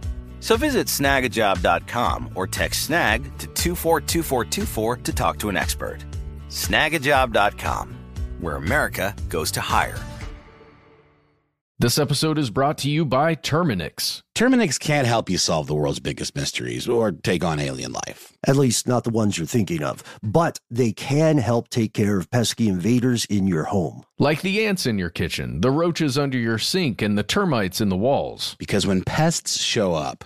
[0.41, 6.03] So visit snagajob.com or text snag to 242424 to talk to an expert.
[6.49, 7.95] Snagajob.com,
[8.41, 9.97] where America goes to hire.
[11.81, 14.21] This episode is brought to you by Terminix.
[14.35, 18.37] Terminix can't help you solve the world's biggest mysteries or take on alien life.
[18.45, 20.03] At least not the ones you're thinking of.
[20.21, 24.03] But they can help take care of pesky invaders in your home.
[24.19, 27.89] Like the ants in your kitchen, the roaches under your sink, and the termites in
[27.89, 28.55] the walls.
[28.59, 30.25] Because when pests show up,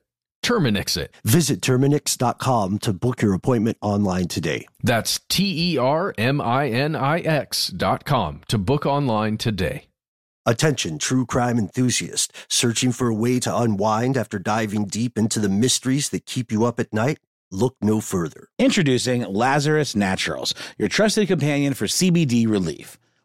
[0.43, 1.13] Terminix it.
[1.23, 4.67] Visit Terminix.com to book your appointment online today.
[4.83, 9.85] That's T E R M I N I X.com to book online today.
[10.45, 15.49] Attention, true crime enthusiast, searching for a way to unwind after diving deep into the
[15.49, 17.19] mysteries that keep you up at night?
[17.51, 18.47] Look no further.
[18.57, 22.97] Introducing Lazarus Naturals, your trusted companion for CBD relief.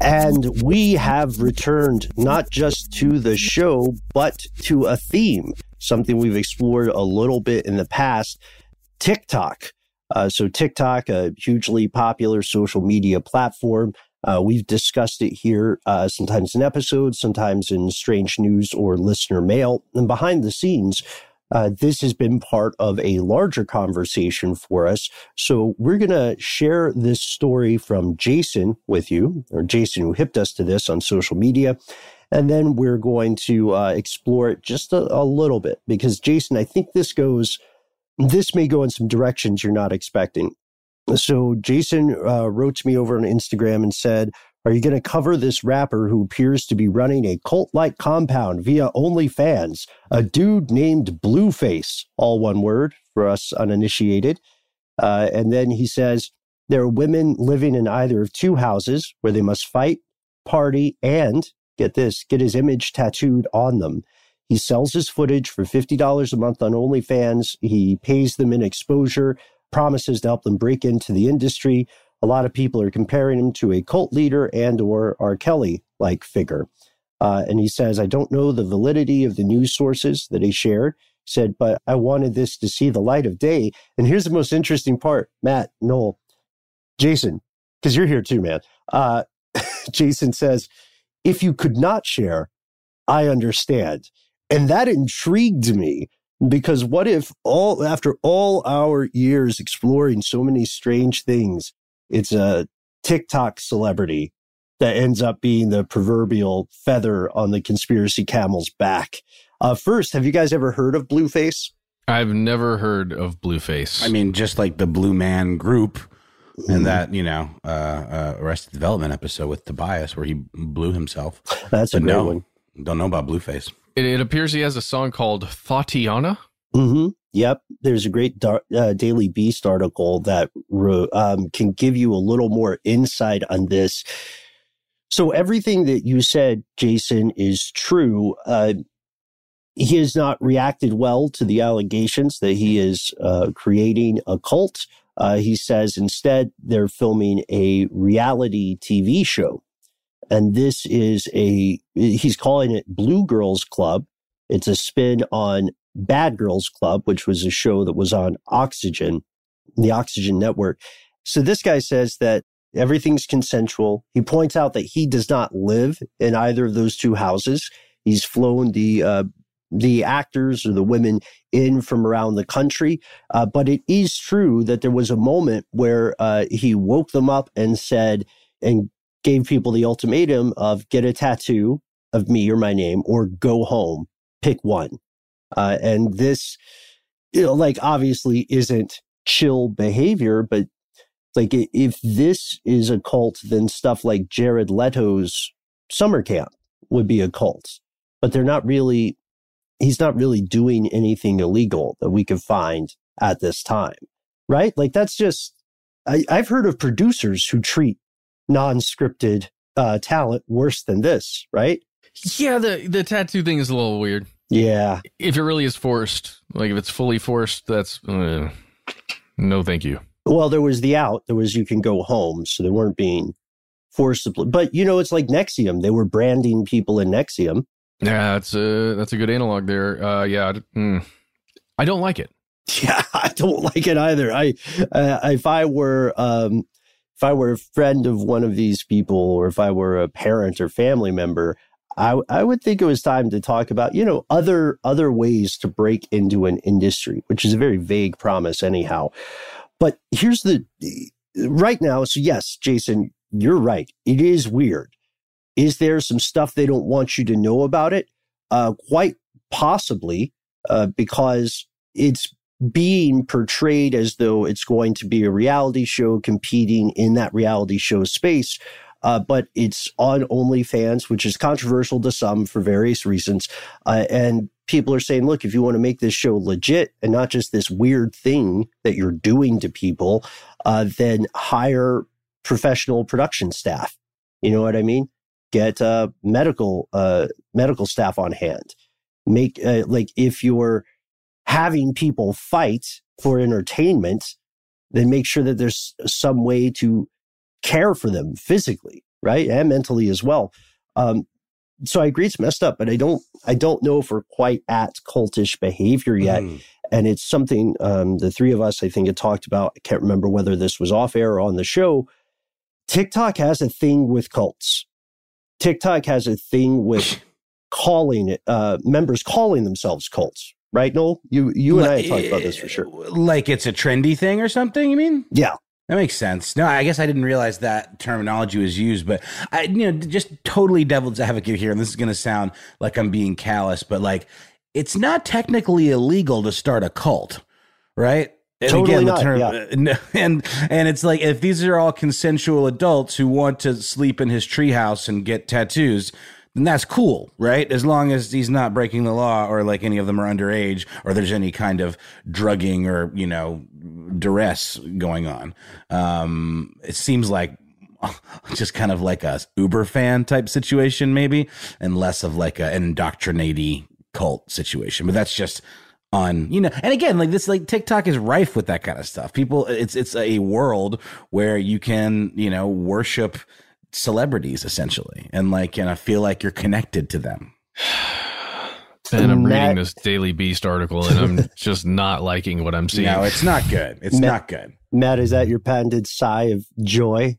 [0.00, 6.36] And we have returned not just to the show, but to a theme, something we've
[6.36, 8.40] explored a little bit in the past
[8.98, 9.72] TikTok.
[10.14, 13.94] Uh, so, TikTok, a hugely popular social media platform.
[14.24, 19.40] Uh, we've discussed it here, uh, sometimes in episodes, sometimes in strange news or listener
[19.40, 19.84] mail.
[19.94, 21.02] And behind the scenes,
[21.52, 25.10] uh, this has been part of a larger conversation for us.
[25.36, 30.38] So we're going to share this story from Jason with you, or Jason who hipped
[30.38, 31.76] us to this on social media.
[32.30, 36.56] And then we're going to uh, explore it just a, a little bit because, Jason,
[36.56, 37.58] I think this goes,
[38.16, 40.52] this may go in some directions you're not expecting.
[41.14, 44.30] So, Jason uh, wrote to me over on Instagram and said,
[44.64, 47.98] Are you going to cover this rapper who appears to be running a cult like
[47.98, 49.88] compound via OnlyFans?
[50.10, 54.40] A dude named Blueface, all one word for us uninitiated.
[55.02, 56.30] Uh, and then he says,
[56.68, 59.98] There are women living in either of two houses where they must fight,
[60.44, 64.04] party, and get this, get his image tattooed on them.
[64.48, 67.56] He sells his footage for $50 a month on OnlyFans.
[67.60, 69.36] He pays them in exposure,
[69.72, 71.88] promises to help them break into the industry.
[72.22, 75.36] A lot of people are comparing him to a cult leader and or R.
[75.36, 76.68] Kelly like figure.
[77.20, 80.50] Uh, and he says, I don't know the validity of the news sources that he
[80.50, 80.94] shared.
[81.24, 83.70] He said, but I wanted this to see the light of day.
[83.96, 86.18] And here's the most interesting part, Matt, Noel,
[86.98, 87.40] Jason,
[87.80, 88.60] because you're here too, man.
[88.92, 89.24] Uh,
[89.92, 90.68] Jason says,
[91.24, 92.50] if you could not share,
[93.06, 94.10] I understand.
[94.50, 96.08] And that intrigued me
[96.48, 101.72] because what if all after all our years exploring so many strange things,
[102.12, 102.68] it's a
[103.02, 104.32] TikTok celebrity
[104.78, 109.22] that ends up being the proverbial feather on the conspiracy camel's back.
[109.60, 111.70] Uh, first, have you guys ever heard of Blueface?
[112.08, 114.04] I've never heard of Blueface.
[114.04, 115.98] I mean, just like the Blue Man Group
[116.58, 116.70] Mm-hmm.
[116.70, 121.40] and that you know uh, uh, Arrested Development episode with Tobias where he blew himself.
[121.70, 122.44] That's a But great no, one.
[122.82, 123.72] don't know about Blueface.
[123.96, 126.36] it, it appears he has a song called Thotiana.
[126.74, 127.62] hmm Yep.
[127.80, 132.50] There's a great uh, Daily Beast article that ro- um, can give you a little
[132.50, 134.04] more insight on this.
[135.10, 138.34] So everything that you said, Jason, is true.
[138.46, 138.74] Uh,
[139.74, 144.86] he has not reacted well to the allegations that he is uh, creating a cult.
[145.16, 149.62] Uh, he says instead they're filming a reality TV show.
[150.30, 154.06] And this is a, he's calling it Blue Girls Club.
[154.48, 159.22] It's a spin on Bad Girls Club, which was a show that was on Oxygen,
[159.76, 160.80] the Oxygen Network.
[161.24, 164.04] So this guy says that everything's consensual.
[164.14, 167.70] He points out that he does not live in either of those two houses.
[168.04, 169.24] He's flown the uh,
[169.70, 173.00] the actors or the women in from around the country,
[173.32, 177.30] uh, but it is true that there was a moment where uh, he woke them
[177.30, 178.26] up and said
[178.60, 178.90] and
[179.24, 181.80] gave people the ultimatum of get a tattoo
[182.12, 184.06] of me or my name or go home,
[184.42, 184.98] pick one.
[185.56, 186.56] Uh, and this,
[187.32, 190.66] you know, like obviously isn't chill behavior, but
[191.34, 195.52] like if this is a cult, then stuff like Jared Leto's
[195.90, 196.50] summer camp
[196.90, 197.80] would be a cult.
[198.20, 199.16] But they're not really,
[199.78, 203.94] he's not really doing anything illegal that we could find at this time,
[204.48, 204.72] right?
[204.76, 205.54] Like that's just,
[206.06, 207.98] I, I've heard of producers who treat
[208.48, 211.80] non-scripted uh, talent worse than this, right?
[212.36, 214.26] Yeah, the the tattoo thing is a little weird.
[214.52, 215.00] Yeah.
[215.18, 218.50] If it really is forced, like if it's fully forced, that's uh,
[219.38, 219.98] no, thank you.
[220.26, 221.24] Well, there was the out.
[221.26, 223.34] There was you can go home, so they weren't being
[223.90, 224.44] forcibly.
[224.44, 225.80] But you know, it's like NXIVM.
[225.80, 227.64] They were branding people in NXIVM.
[228.00, 230.04] Yeah, that's a that's a good analog there.
[230.04, 231.02] Uh, yeah, mm.
[231.78, 232.30] I don't like it.
[232.82, 234.32] Yeah, I don't like it either.
[234.32, 234.54] I,
[234.92, 236.62] uh, if I were, um,
[237.16, 240.08] if I were a friend of one of these people, or if I were a
[240.08, 241.56] parent or family member,
[241.96, 245.58] I, I would think it was time to talk about, you know, other other ways
[245.58, 249.10] to break into an industry, which is a very vague promise, anyhow.
[249.78, 250.64] But here's the
[251.36, 252.04] right now.
[252.04, 253.90] So yes, Jason, you're right.
[254.04, 254.94] It is weird.
[255.56, 258.08] Is there some stuff they don't want you to know about it?
[258.50, 259.16] Uh, quite
[259.50, 260.32] possibly,
[260.68, 262.34] uh, because it's
[262.70, 267.76] being portrayed as though it's going to be a reality show competing in that reality
[267.76, 268.58] show space.
[269.02, 273.48] Uh, but it's on OnlyFans, which is controversial to some for various reasons.
[273.84, 277.12] Uh, and people are saying, look, if you want to make this show legit and
[277.12, 280.24] not just this weird thing that you're doing to people,
[280.64, 282.06] uh, then hire
[282.42, 283.96] professional production staff.
[284.40, 285.08] You know what I mean?
[285.52, 288.74] Get uh, medical uh, medical staff on hand.
[289.26, 290.84] Make uh, like if you're
[291.46, 294.36] having people fight for entertainment,
[294.90, 297.08] then make sure that there's some way to
[297.62, 300.52] care for them physically, right, and mentally as well.
[300.96, 301.26] Um,
[301.84, 304.62] so I agree it's messed up, but I don't I don't know if we're quite
[304.68, 306.42] at cultish behavior yet.
[306.42, 306.62] Mm.
[306.90, 309.72] And it's something um, the three of us I think had talked about.
[309.76, 312.06] I can't remember whether this was off air or on the show.
[312.86, 314.86] TikTok has a thing with cults.
[315.58, 317.20] TikTok has a thing with
[317.70, 320.94] calling it uh, members calling themselves cults, right?
[320.94, 322.86] Noel, you you and I have talked about this for sure.
[322.86, 324.90] Like it's a trendy thing or something.
[324.90, 325.24] You mean?
[325.30, 325.56] Yeah,
[325.92, 326.56] That makes sense.
[326.56, 329.22] No, I guess I didn't realize that terminology was used, but
[329.52, 332.96] I, you know, just totally devil's advocate here, and this is going to sound like
[332.96, 334.26] I'm being callous, but like,
[334.72, 337.42] it's not technically illegal to start a cult,
[337.94, 338.32] right?
[338.62, 339.98] And Totally again, the not, term, yeah.
[340.14, 344.30] and and it's like if these are all consensual adults who want to sleep in
[344.30, 346.10] his treehouse and get tattoos,
[346.54, 347.70] then that's cool, right?
[347.70, 350.86] As long as he's not breaking the law or like any of them are underage
[351.04, 351.96] or there's any kind of
[352.30, 353.64] drugging or you know
[354.18, 355.54] duress going on.
[355.88, 357.56] Um, it seems like
[358.54, 361.48] just kind of like a Uber fan type situation, maybe,
[361.80, 365.06] and less of like a, an indoctrinating cult situation.
[365.06, 365.62] But that's just
[366.12, 369.06] on you know and again like this like tiktok is rife with that kind of
[369.06, 371.00] stuff people it's it's a world
[371.30, 373.38] where you can you know worship
[373.92, 377.52] celebrities essentially and like and i feel like you're connected to them
[379.12, 382.88] And I'm Matt- reading this Daily Beast article, and I'm just not liking what I'm
[382.88, 383.04] seeing.
[383.06, 386.64] no it's not good it's Ma- not good Matt, is that your patented sigh of
[386.82, 387.36] joy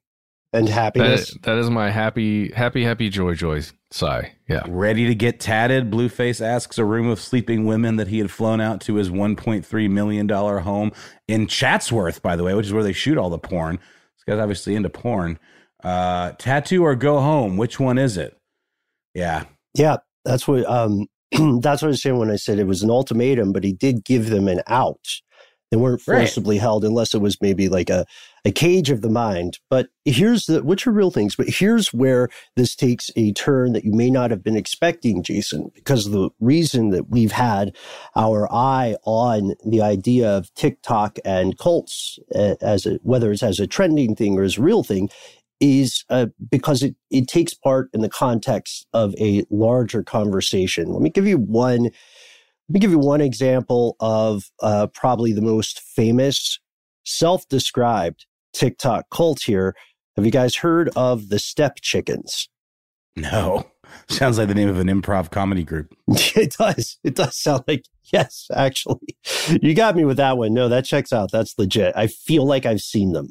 [0.51, 1.31] and happiness?
[1.31, 4.33] that, that is my happy, happy, happy, joy, joy sigh.
[4.47, 4.63] Yeah.
[4.67, 8.61] ready to get tatted blueface asks a room of sleeping women that he had flown
[8.61, 10.91] out to his 1.3 million dollar home
[11.27, 14.39] in chatsworth by the way which is where they shoot all the porn this guy's
[14.39, 15.39] obviously into porn
[15.83, 18.37] uh tattoo or go home which one is it
[19.15, 19.43] yeah
[19.75, 21.07] Yeah, that's what um
[21.61, 24.03] that's what I was saying when I said it was an ultimatum, but he did
[24.05, 25.07] give them an out.
[25.71, 26.35] They weren't Right.
[26.35, 28.05] forcibly held unless it was maybe like a,
[28.45, 29.59] a cage of the mind.
[29.69, 33.85] But here's the which are real things, but here's where this takes a turn that
[33.85, 37.75] you may not have been expecting, Jason, because the reason that we've had
[38.15, 43.59] our eye on the idea of TikTok and cults uh, as a, whether it's as
[43.59, 45.09] a trending thing or as a real thing
[45.63, 50.91] is uh, because it, it takes part in the context of a larger conversation.
[50.91, 51.83] Let me give you one.
[51.83, 56.59] Let me give you one example of uh, probably the most famous
[57.05, 59.75] self-described TikTok cult here.
[60.15, 62.49] Have you guys heard of the Step Chickens?
[63.15, 63.63] no
[64.09, 65.93] sounds like the name of an improv comedy group
[66.35, 66.97] it does.
[67.03, 68.47] It does sound like yes.
[68.53, 69.15] Actually,
[69.61, 70.53] you got me with that one.
[70.53, 71.31] No, that checks out.
[71.31, 71.93] That's legit.
[71.95, 73.29] I feel like I've seen them.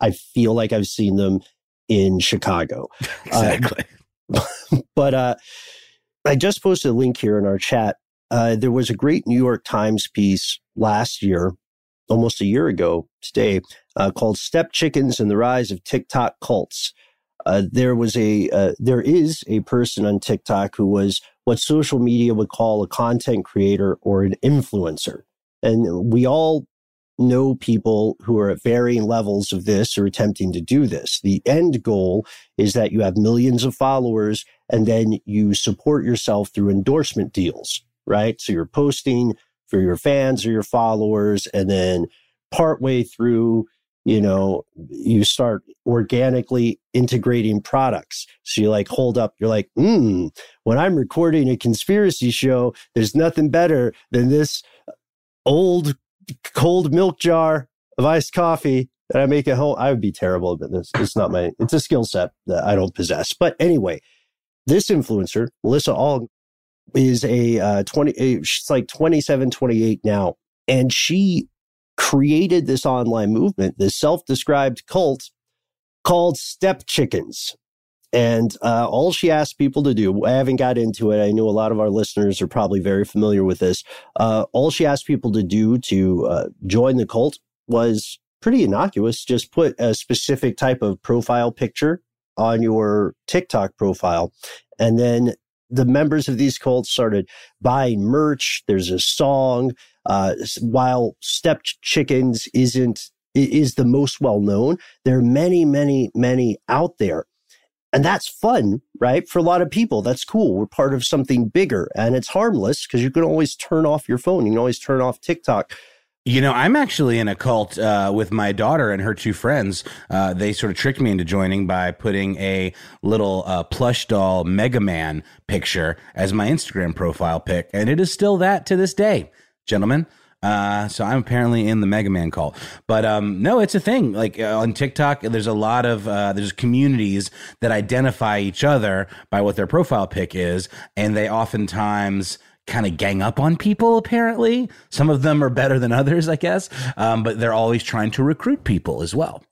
[0.00, 1.40] I feel like I've seen them
[1.88, 2.88] in Chicago.
[3.26, 3.84] exactly
[4.96, 5.34] but uh,
[6.24, 7.96] I just posted a link here in our chat.
[8.30, 11.52] Uh, there was a great New York Times piece last year,
[12.08, 13.60] almost a year ago today,
[13.96, 16.92] uh, called "Step Chickens and the Rise of TikTok Cults."
[17.46, 21.98] Uh, there was a uh, there is a person on TikTok who was what social
[21.98, 25.22] media would call a content creator or an influencer,
[25.62, 26.66] and we all
[27.18, 31.20] know people who are at varying levels of this or attempting to do this.
[31.22, 32.26] The end goal
[32.58, 37.82] is that you have millions of followers and then you support yourself through endorsement deals,
[38.06, 38.40] right?
[38.40, 39.34] So you're posting
[39.68, 42.06] for your fans or your followers, and then
[42.50, 43.66] partway through,
[44.04, 48.26] you know, you start organically integrating products.
[48.42, 50.28] So you like hold up, you're like, hmm,
[50.64, 54.62] when I'm recording a conspiracy show, there's nothing better than this
[55.46, 55.96] old
[56.54, 57.68] cold milk jar
[57.98, 59.76] of iced coffee that I make at home.
[59.78, 60.90] I would be terrible at this.
[60.96, 63.32] It's not my, it's a skill set that I don't possess.
[63.32, 64.00] But anyway,
[64.66, 66.28] this influencer, Melissa Ong,
[66.94, 70.36] is a uh, 20, a- she's like 27, 28 now.
[70.66, 71.48] And she
[71.96, 75.30] created this online movement, this self described cult
[76.02, 77.56] called Step Chickens.
[78.14, 81.22] And uh, all she asked people to do, I haven't got into it.
[81.22, 83.82] I know a lot of our listeners are probably very familiar with this.
[84.14, 89.24] Uh, all she asked people to do to uh, join the cult was pretty innocuous.
[89.24, 92.02] Just put a specific type of profile picture
[92.36, 94.32] on your TikTok profile.
[94.78, 95.34] And then
[95.68, 97.28] the members of these cults started
[97.60, 98.62] buying merch.
[98.68, 99.72] There's a song.
[100.06, 106.58] Uh, while Stepped Chickens isn't is the most well known, there are many, many, many
[106.68, 107.26] out there.
[107.94, 109.28] And that's fun, right?
[109.28, 110.54] For a lot of people, that's cool.
[110.54, 114.18] We're part of something bigger and it's harmless because you can always turn off your
[114.18, 114.46] phone.
[114.46, 115.72] You can always turn off TikTok.
[116.24, 119.84] You know, I'm actually in a cult uh, with my daughter and her two friends.
[120.10, 122.72] Uh, they sort of tricked me into joining by putting a
[123.02, 128.10] little uh, plush doll Mega Man picture as my Instagram profile pic, and it is
[128.10, 129.30] still that to this day,
[129.66, 130.06] gentlemen.
[130.44, 132.54] Uh, so I'm apparently in the Mega Man cult,
[132.86, 134.12] but um, no, it's a thing.
[134.12, 137.30] Like uh, on TikTok, there's a lot of uh, there's communities
[137.60, 140.68] that identify each other by what their profile pic is,
[140.98, 144.68] and they oftentimes kind of gang up on people apparently.
[144.90, 146.68] Some of them are better than others i guess.
[146.96, 149.42] Um, but they're always trying to recruit people as well.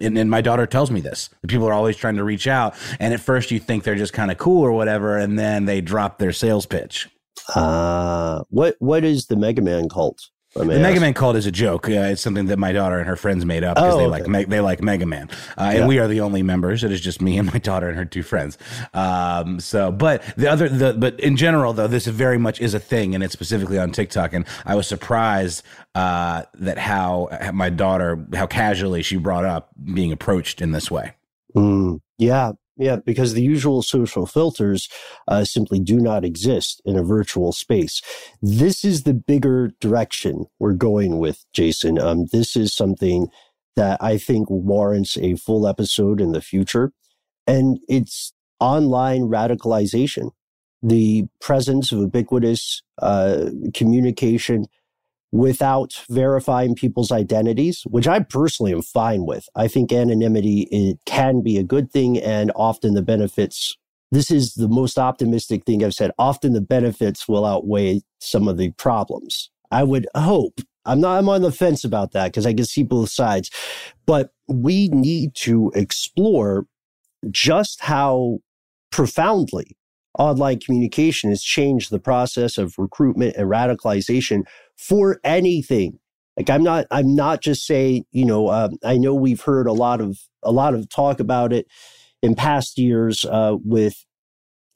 [0.00, 1.30] And, and my daughter tells me this.
[1.42, 4.12] The people are always trying to reach out and at first you think they're just
[4.12, 7.08] kind of cool or whatever and then they drop their sales pitch.
[7.54, 10.30] Uh, what what is the Mega Man cult?
[10.54, 11.00] The Mega.
[11.00, 11.88] Man cult is a joke.
[11.88, 14.10] Uh, it's something that my daughter and her friends made up because Oh, they okay.
[14.10, 15.28] like Me- they like Mega Man,
[15.58, 15.80] uh, Yeah.
[15.80, 16.84] and we are the only members.
[16.84, 18.56] It is just me and my daughter and her two friends.
[18.94, 22.78] Um, so, but the other, the but in general though, this very much is a
[22.80, 24.32] thing, and it's specifically on TikTok.
[24.32, 25.62] And I was surprised
[25.96, 30.90] uh, that how how my daughter how casually she brought up being approached in this
[30.90, 31.14] way.
[31.56, 34.88] Mm, yeah, yeah, because the usual social filters
[35.28, 38.02] uh, simply do not exist in a virtual space.
[38.42, 41.98] This is the bigger direction we're going with, Jason.
[41.98, 43.28] Um, this is something
[43.76, 46.92] that I think warrants a full episode in the future,
[47.46, 50.30] and it's online radicalization,
[50.82, 54.66] the presence of ubiquitous uh, communication
[55.34, 59.48] without verifying people's identities, which I personally am fine with.
[59.56, 63.76] I think anonymity it can be a good thing and often the benefits
[64.12, 66.12] this is the most optimistic thing I've said.
[66.20, 69.50] Often the benefits will outweigh some of the problems.
[69.72, 70.60] I would hope.
[70.84, 73.50] I'm not I'm on the fence about that because I can see both sides.
[74.06, 76.66] But we need to explore
[77.32, 78.38] just how
[78.92, 79.76] profoundly
[80.18, 84.42] online communication has changed the process of recruitment and radicalization
[84.76, 85.98] for anything.
[86.36, 89.72] Like I'm not, I'm not just saying, you know, um, I know we've heard a
[89.72, 91.66] lot of a lot of talk about it
[92.22, 94.04] in past years uh, with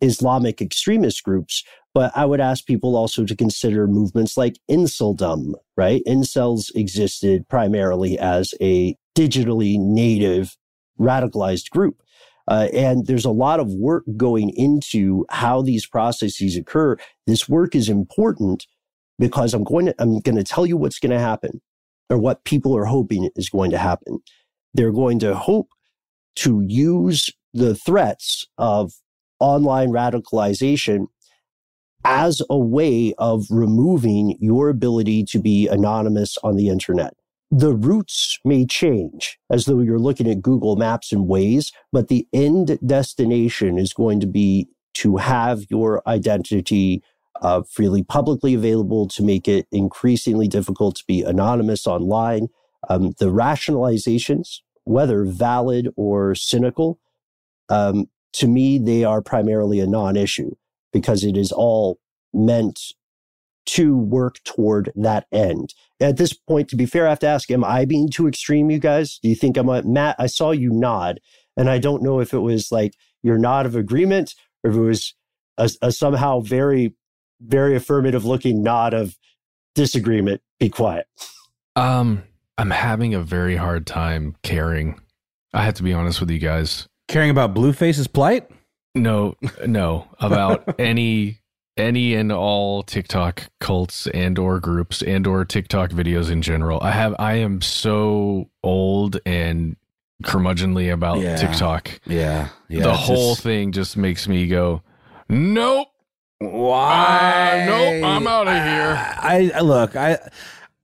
[0.00, 1.64] Islamic extremist groups,
[1.94, 5.54] but I would ask people also to consider movements like inceldom.
[5.76, 10.56] Right, incels existed primarily as a digitally native
[10.98, 12.02] radicalized group.
[12.48, 16.96] Uh, and there's a lot of work going into how these processes occur.
[17.26, 18.66] This work is important
[19.18, 21.60] because I'm going to, I'm going to tell you what's going to happen
[22.08, 24.20] or what people are hoping is going to happen.
[24.72, 25.68] They're going to hope
[26.36, 28.92] to use the threats of
[29.40, 31.06] online radicalization
[32.04, 37.14] as a way of removing your ability to be anonymous on the internet.
[37.50, 42.26] The routes may change as though you're looking at Google Maps and Waze, but the
[42.32, 47.02] end destination is going to be to have your identity
[47.40, 52.48] uh, freely publicly available to make it increasingly difficult to be anonymous online.
[52.88, 56.98] Um, the rationalizations, whether valid or cynical,
[57.68, 60.54] um, to me, they are primarily a non issue
[60.92, 61.98] because it is all
[62.34, 62.92] meant
[63.66, 65.74] to work toward that end.
[66.00, 68.70] At this point, to be fair, I have to ask, am I being too extreme,
[68.70, 69.18] you guys?
[69.22, 70.16] Do you think I'm a, Matt?
[70.18, 71.20] I saw you nod,
[71.56, 74.80] and I don't know if it was like your nod of agreement or if it
[74.80, 75.14] was
[75.56, 76.94] a, a somehow very,
[77.40, 79.16] very affirmative looking nod of
[79.74, 80.40] disagreement.
[80.60, 81.06] Be quiet.
[81.76, 82.22] Um,
[82.56, 85.00] I'm having a very hard time caring.
[85.52, 86.86] I have to be honest with you guys.
[87.08, 88.48] Caring about Blueface's plight?
[88.94, 89.36] No,
[89.66, 91.38] no, about any
[91.78, 96.78] any and all TikTok cults and or groups and or TikTok videos in general.
[96.82, 99.76] I have I am so old and
[100.24, 101.36] curmudgeonly about Yeah.
[101.36, 102.00] TikTok.
[102.06, 102.82] Yeah, yeah.
[102.82, 104.82] the whole just- thing just makes me go,
[105.28, 105.88] nope.
[106.40, 107.62] Why?
[107.62, 108.96] Uh, nope, I'm out of here.
[109.20, 109.96] I, I look.
[109.96, 110.18] I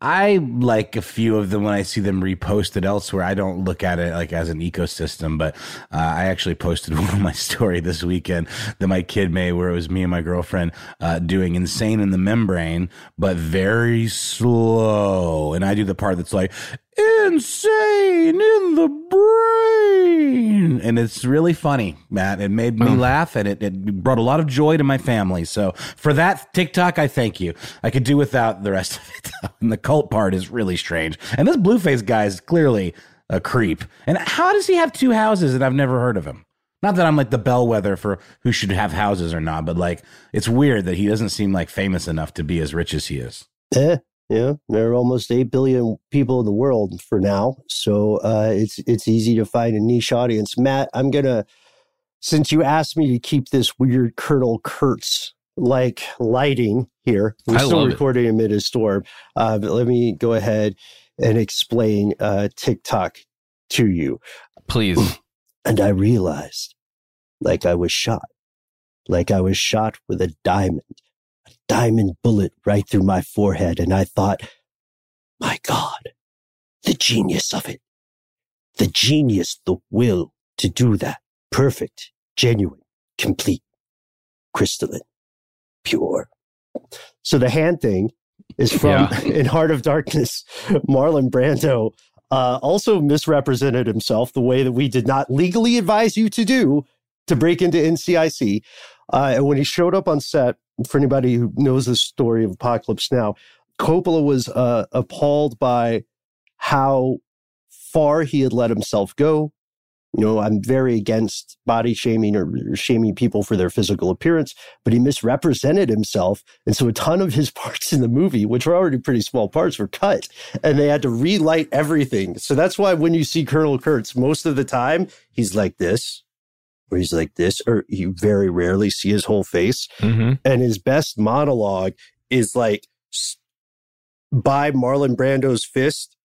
[0.01, 3.25] I like a few of them when I see them reposted elsewhere.
[3.25, 5.57] I don't look at it like as an ecosystem, but
[5.93, 9.71] uh, I actually posted one on my story this weekend that my kid made, where
[9.71, 15.55] it was me and my girlfriend uh, doing "Insane in the Membrane," but very slow,
[15.55, 16.53] and I do the part that's like
[16.97, 22.41] "Insane in the Brain," and it's really funny, Matt.
[22.41, 22.95] It made me Oh.
[22.95, 25.45] laugh, and it, it brought a lot of joy to my family.
[25.45, 27.55] So for that TikTok, I thank you.
[27.83, 29.31] I could do without the rest of it.
[29.61, 31.19] and the cult part is really strange.
[31.37, 32.95] And this Blueface guy is clearly
[33.31, 33.85] a creep.
[34.07, 35.55] And how does he have two houses?
[35.55, 36.45] And I've never heard of him.
[36.83, 40.03] Not that I'm like the bellwether for who should have houses or not, but like
[40.35, 43.19] it's weird that he doesn't seem like famous enough to be as rich as he
[43.19, 43.47] is.
[43.75, 43.97] Eh,
[44.29, 48.79] yeah, there are almost eight billion people in the world for now, so uh, it's
[48.87, 50.57] it's easy to find a niche audience.
[50.59, 51.45] Matt, I'm gonna
[52.21, 57.59] since you asked me to keep this weird Colonel Kurtz like lighting here, we're I
[57.59, 57.93] still love it.
[57.93, 59.05] recording amid a storm.
[59.37, 60.75] Uh, but let me go ahead
[61.23, 63.19] and explain uh, TikTok
[63.71, 64.21] to you.
[64.69, 65.19] Please.
[65.67, 66.75] And I realized,
[67.41, 68.27] like I was shot,
[69.09, 70.83] like I was shot with a diamond,
[71.69, 73.81] diamond bullet right through my forehead.
[73.81, 74.43] And I thought,
[75.41, 76.11] my God,
[76.85, 77.81] the genius of it,
[78.79, 81.19] the genius, the will to do that.
[81.51, 82.81] Perfect, genuine,
[83.19, 83.63] complete,
[84.53, 85.01] crystalline,
[85.85, 86.29] pure.
[87.23, 88.11] So the hand thing
[88.59, 89.21] is from Yeah.
[89.25, 90.45] in Heart of Darkness,
[90.89, 91.93] Marlon Brando
[92.31, 96.85] uh, also misrepresented himself the way that we did not legally advise you to do
[97.27, 98.63] to break into NCIC.
[99.13, 100.57] Uh, and when he showed up on set,
[100.89, 103.35] for anybody who knows the story of Apocalypse Now,
[103.79, 106.05] Coppola was uh, appalled by
[106.57, 107.19] how
[107.71, 109.53] far he had let himself go.
[110.17, 114.93] You know, I'm very against body shaming or shaming people for their physical appearance, but
[114.93, 116.45] he misrepresented himself.
[116.67, 119.49] And so a ton of his parts in the movie, which were already pretty small
[119.49, 120.29] parts, were cut
[120.63, 122.39] and they had to relight everything.
[122.39, 126.24] So that's why when you see Colonel Kurtz, most of the time he's like this,
[126.95, 129.89] or he's like this, or you very rarely see his whole face.
[129.99, 130.35] Mm-hmm.
[130.45, 131.95] And his best monologue
[132.31, 132.87] is like
[134.33, 136.17] by Marlon Brando's fist,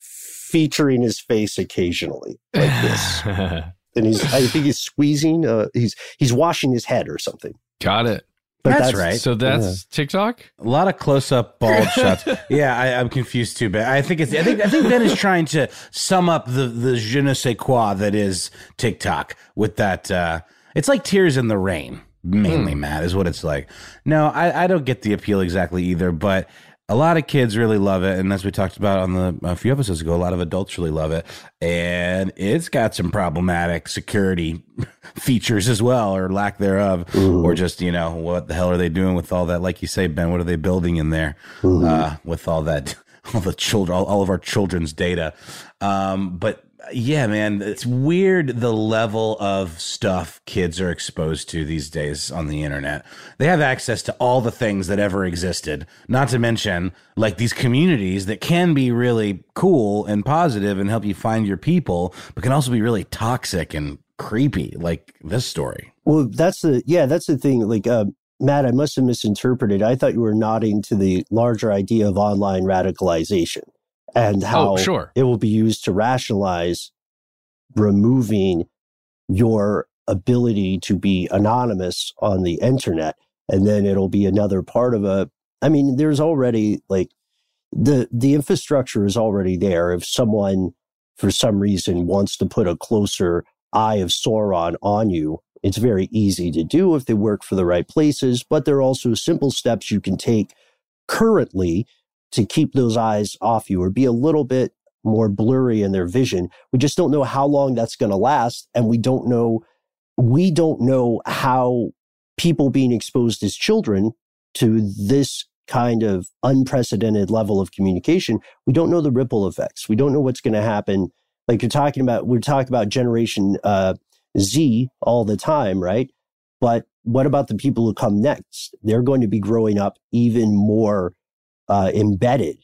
[0.00, 3.22] featuring his face occasionally, like this.
[3.96, 7.54] and he's, I think he's squeezing, uh, he's he's washing his head or something.
[7.80, 8.26] Got it.
[8.70, 9.20] But That's right.
[9.20, 10.44] So that's TikTok.
[10.58, 12.24] A lot of close-up bald shots.
[12.48, 14.32] Yeah, I, I'm confused too, but I think it's.
[14.34, 17.56] I think I think Ben is trying to sum up the the je ne sais
[17.58, 20.10] quoi that is TikTok with that.
[20.10, 20.40] Uh,
[20.74, 22.74] it's like tears in the rain, mainly.
[22.74, 23.68] Matt is what it's like.
[24.04, 26.48] No, I, I don't get the appeal exactly either, but
[26.90, 29.54] a lot of kids really love it, and as we talked about on the a
[29.54, 31.26] few episodes ago, a lot of adults really love it,
[31.60, 34.62] and it's got some problematic security
[35.14, 38.88] features as well, or lack thereof, or just you know what the hell are they
[38.88, 39.60] doing with all that?
[39.60, 42.94] Like you say, Ben, what are they building in there uh, with all that,
[43.34, 45.34] all the children, all, all of our children's data?
[45.82, 51.90] Um, but yeah, man, it's weird the level of stuff kids are exposed to these
[51.90, 53.04] days on the internet.
[53.38, 57.52] They have access to all the things that ever existed, not to mention like these
[57.52, 62.42] communities that can be really cool and positive and help you find your people, but
[62.42, 65.92] can also be really toxic and creepy, like this story.
[66.04, 67.60] Well, that's the yeah, that's the thing.
[67.60, 68.06] Like uh,
[68.40, 69.82] Matt, I must have misinterpreted.
[69.82, 73.62] I thought you were nodding to the larger idea of online radicalization
[74.14, 75.12] and oh, how Oh, sure.
[75.14, 76.90] it will be used to rationalize
[77.76, 78.64] removing
[79.28, 83.16] your ability to be anonymous on the internet,
[83.48, 85.30] and then it'll be another part of a.
[85.60, 87.10] I mean, there's already like
[87.72, 89.92] the the infrastructure is already there.
[89.92, 90.70] If someone
[91.16, 96.08] for some reason wants to put a closer eye of Sauron on you, it's very
[96.12, 98.44] easy to do if they work for the right places.
[98.48, 100.54] But there are also simple steps you can take
[101.08, 101.86] currently
[102.32, 104.72] to keep those eyes off you or be a little bit
[105.04, 106.48] more blurry in their vision.
[106.72, 108.68] We just don't know how long that's going to last.
[108.74, 109.60] And we don't know,
[110.16, 111.90] we don't know how
[112.36, 114.12] people being exposed as children
[114.54, 119.88] to this kind of unprecedented level of communication, we don't know the ripple effects.
[119.88, 121.10] We don't know what's going to happen.
[121.46, 123.94] Like you're talking about, we're talking about generation uh,
[124.38, 126.10] Z all the time, right?
[126.60, 128.74] But what about the people who come next?
[128.82, 131.14] They're going to be growing up even more
[131.68, 132.58] uh, embedded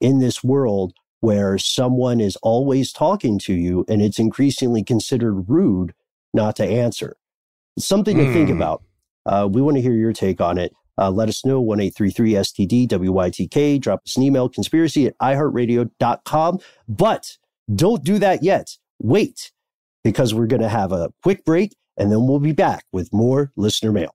[0.00, 5.92] in this world where someone is always talking to you and it's increasingly considered rude
[6.32, 7.16] not to answer.
[7.76, 8.56] It's something to think Hmm.
[8.56, 8.82] about.
[9.26, 10.72] Uh, we want to hear your take on it.
[10.96, 13.78] Uh, let us know 1833 STD WYTK.
[13.80, 16.58] Drop us an email conspiracy at iHeartRadio.com.
[16.88, 17.36] But
[17.74, 18.76] don't do that yet.
[19.00, 19.52] Wait,
[20.04, 23.52] because we're going to have a quick break and then we'll be back with more
[23.56, 24.14] listener mail.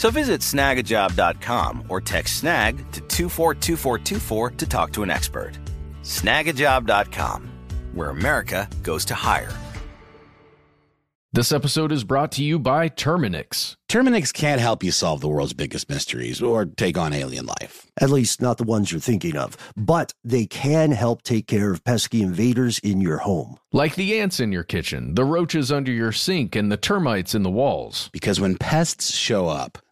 [0.00, 5.58] So visit snagajob.com or text snag to 242424 to talk to an expert.
[6.00, 7.50] Snagajob.com,
[7.92, 9.52] where America goes to hire.
[11.34, 13.74] This episode is brought to you by Terminix.
[13.90, 17.86] Terminix can't help you solve the world's biggest mysteries or take on alien life.
[18.00, 19.54] At least not the ones you're thinking of.
[19.76, 23.58] But they can help take care of pesky invaders in your home.
[23.70, 27.42] Like the ants in your kitchen, the roaches under your sink, and the termites in
[27.42, 28.08] the walls.
[28.14, 29.78] Because when pests show up,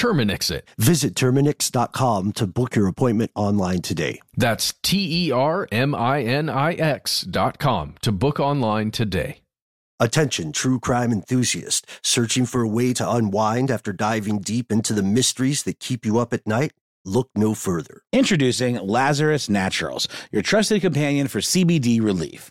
[0.00, 0.66] Terminix it.
[0.78, 4.18] Visit Terminix.com to book your appointment online today.
[4.34, 9.42] That's T E R M I N I X dot com to book online today.
[10.00, 15.02] Attention, true crime enthusiast, searching for a way to unwind after diving deep into the
[15.02, 16.72] mysteries that keep you up at night?
[17.04, 18.00] Look no further.
[18.10, 22.50] Introducing Lazarus Naturals, your trusted companion for CBD relief.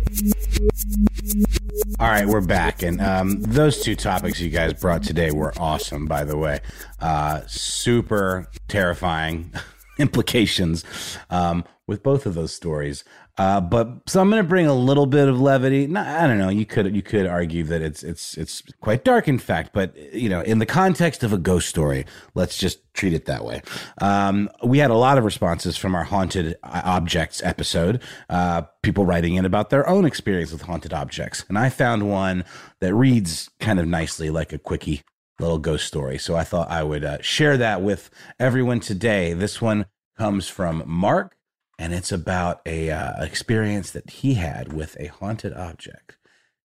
[1.99, 6.05] All right, we're back, and um, those two topics you guys brought today were awesome.
[6.05, 6.59] By the way,
[6.99, 9.53] uh, super terrifying
[9.99, 10.83] implications
[11.29, 13.03] um, with both of those stories.
[13.41, 15.87] Uh, but so I'm going to bring a little bit of levity.
[15.87, 16.49] No, I don't know.
[16.49, 19.73] You could you could argue that it's it's it's quite dark, in fact.
[19.73, 23.43] But you know, in the context of a ghost story, let's just treat it that
[23.43, 23.63] way.
[23.99, 28.03] Um, we had a lot of responses from our haunted uh, objects episode.
[28.29, 32.45] Uh, people writing in about their own experience with haunted objects, and I found one
[32.79, 35.01] that reads kind of nicely, like a quickie
[35.39, 36.19] little ghost story.
[36.19, 39.33] So I thought I would uh, share that with everyone today.
[39.33, 41.35] This one comes from Mark
[41.81, 46.15] and it's about a uh, experience that he had with a haunted object.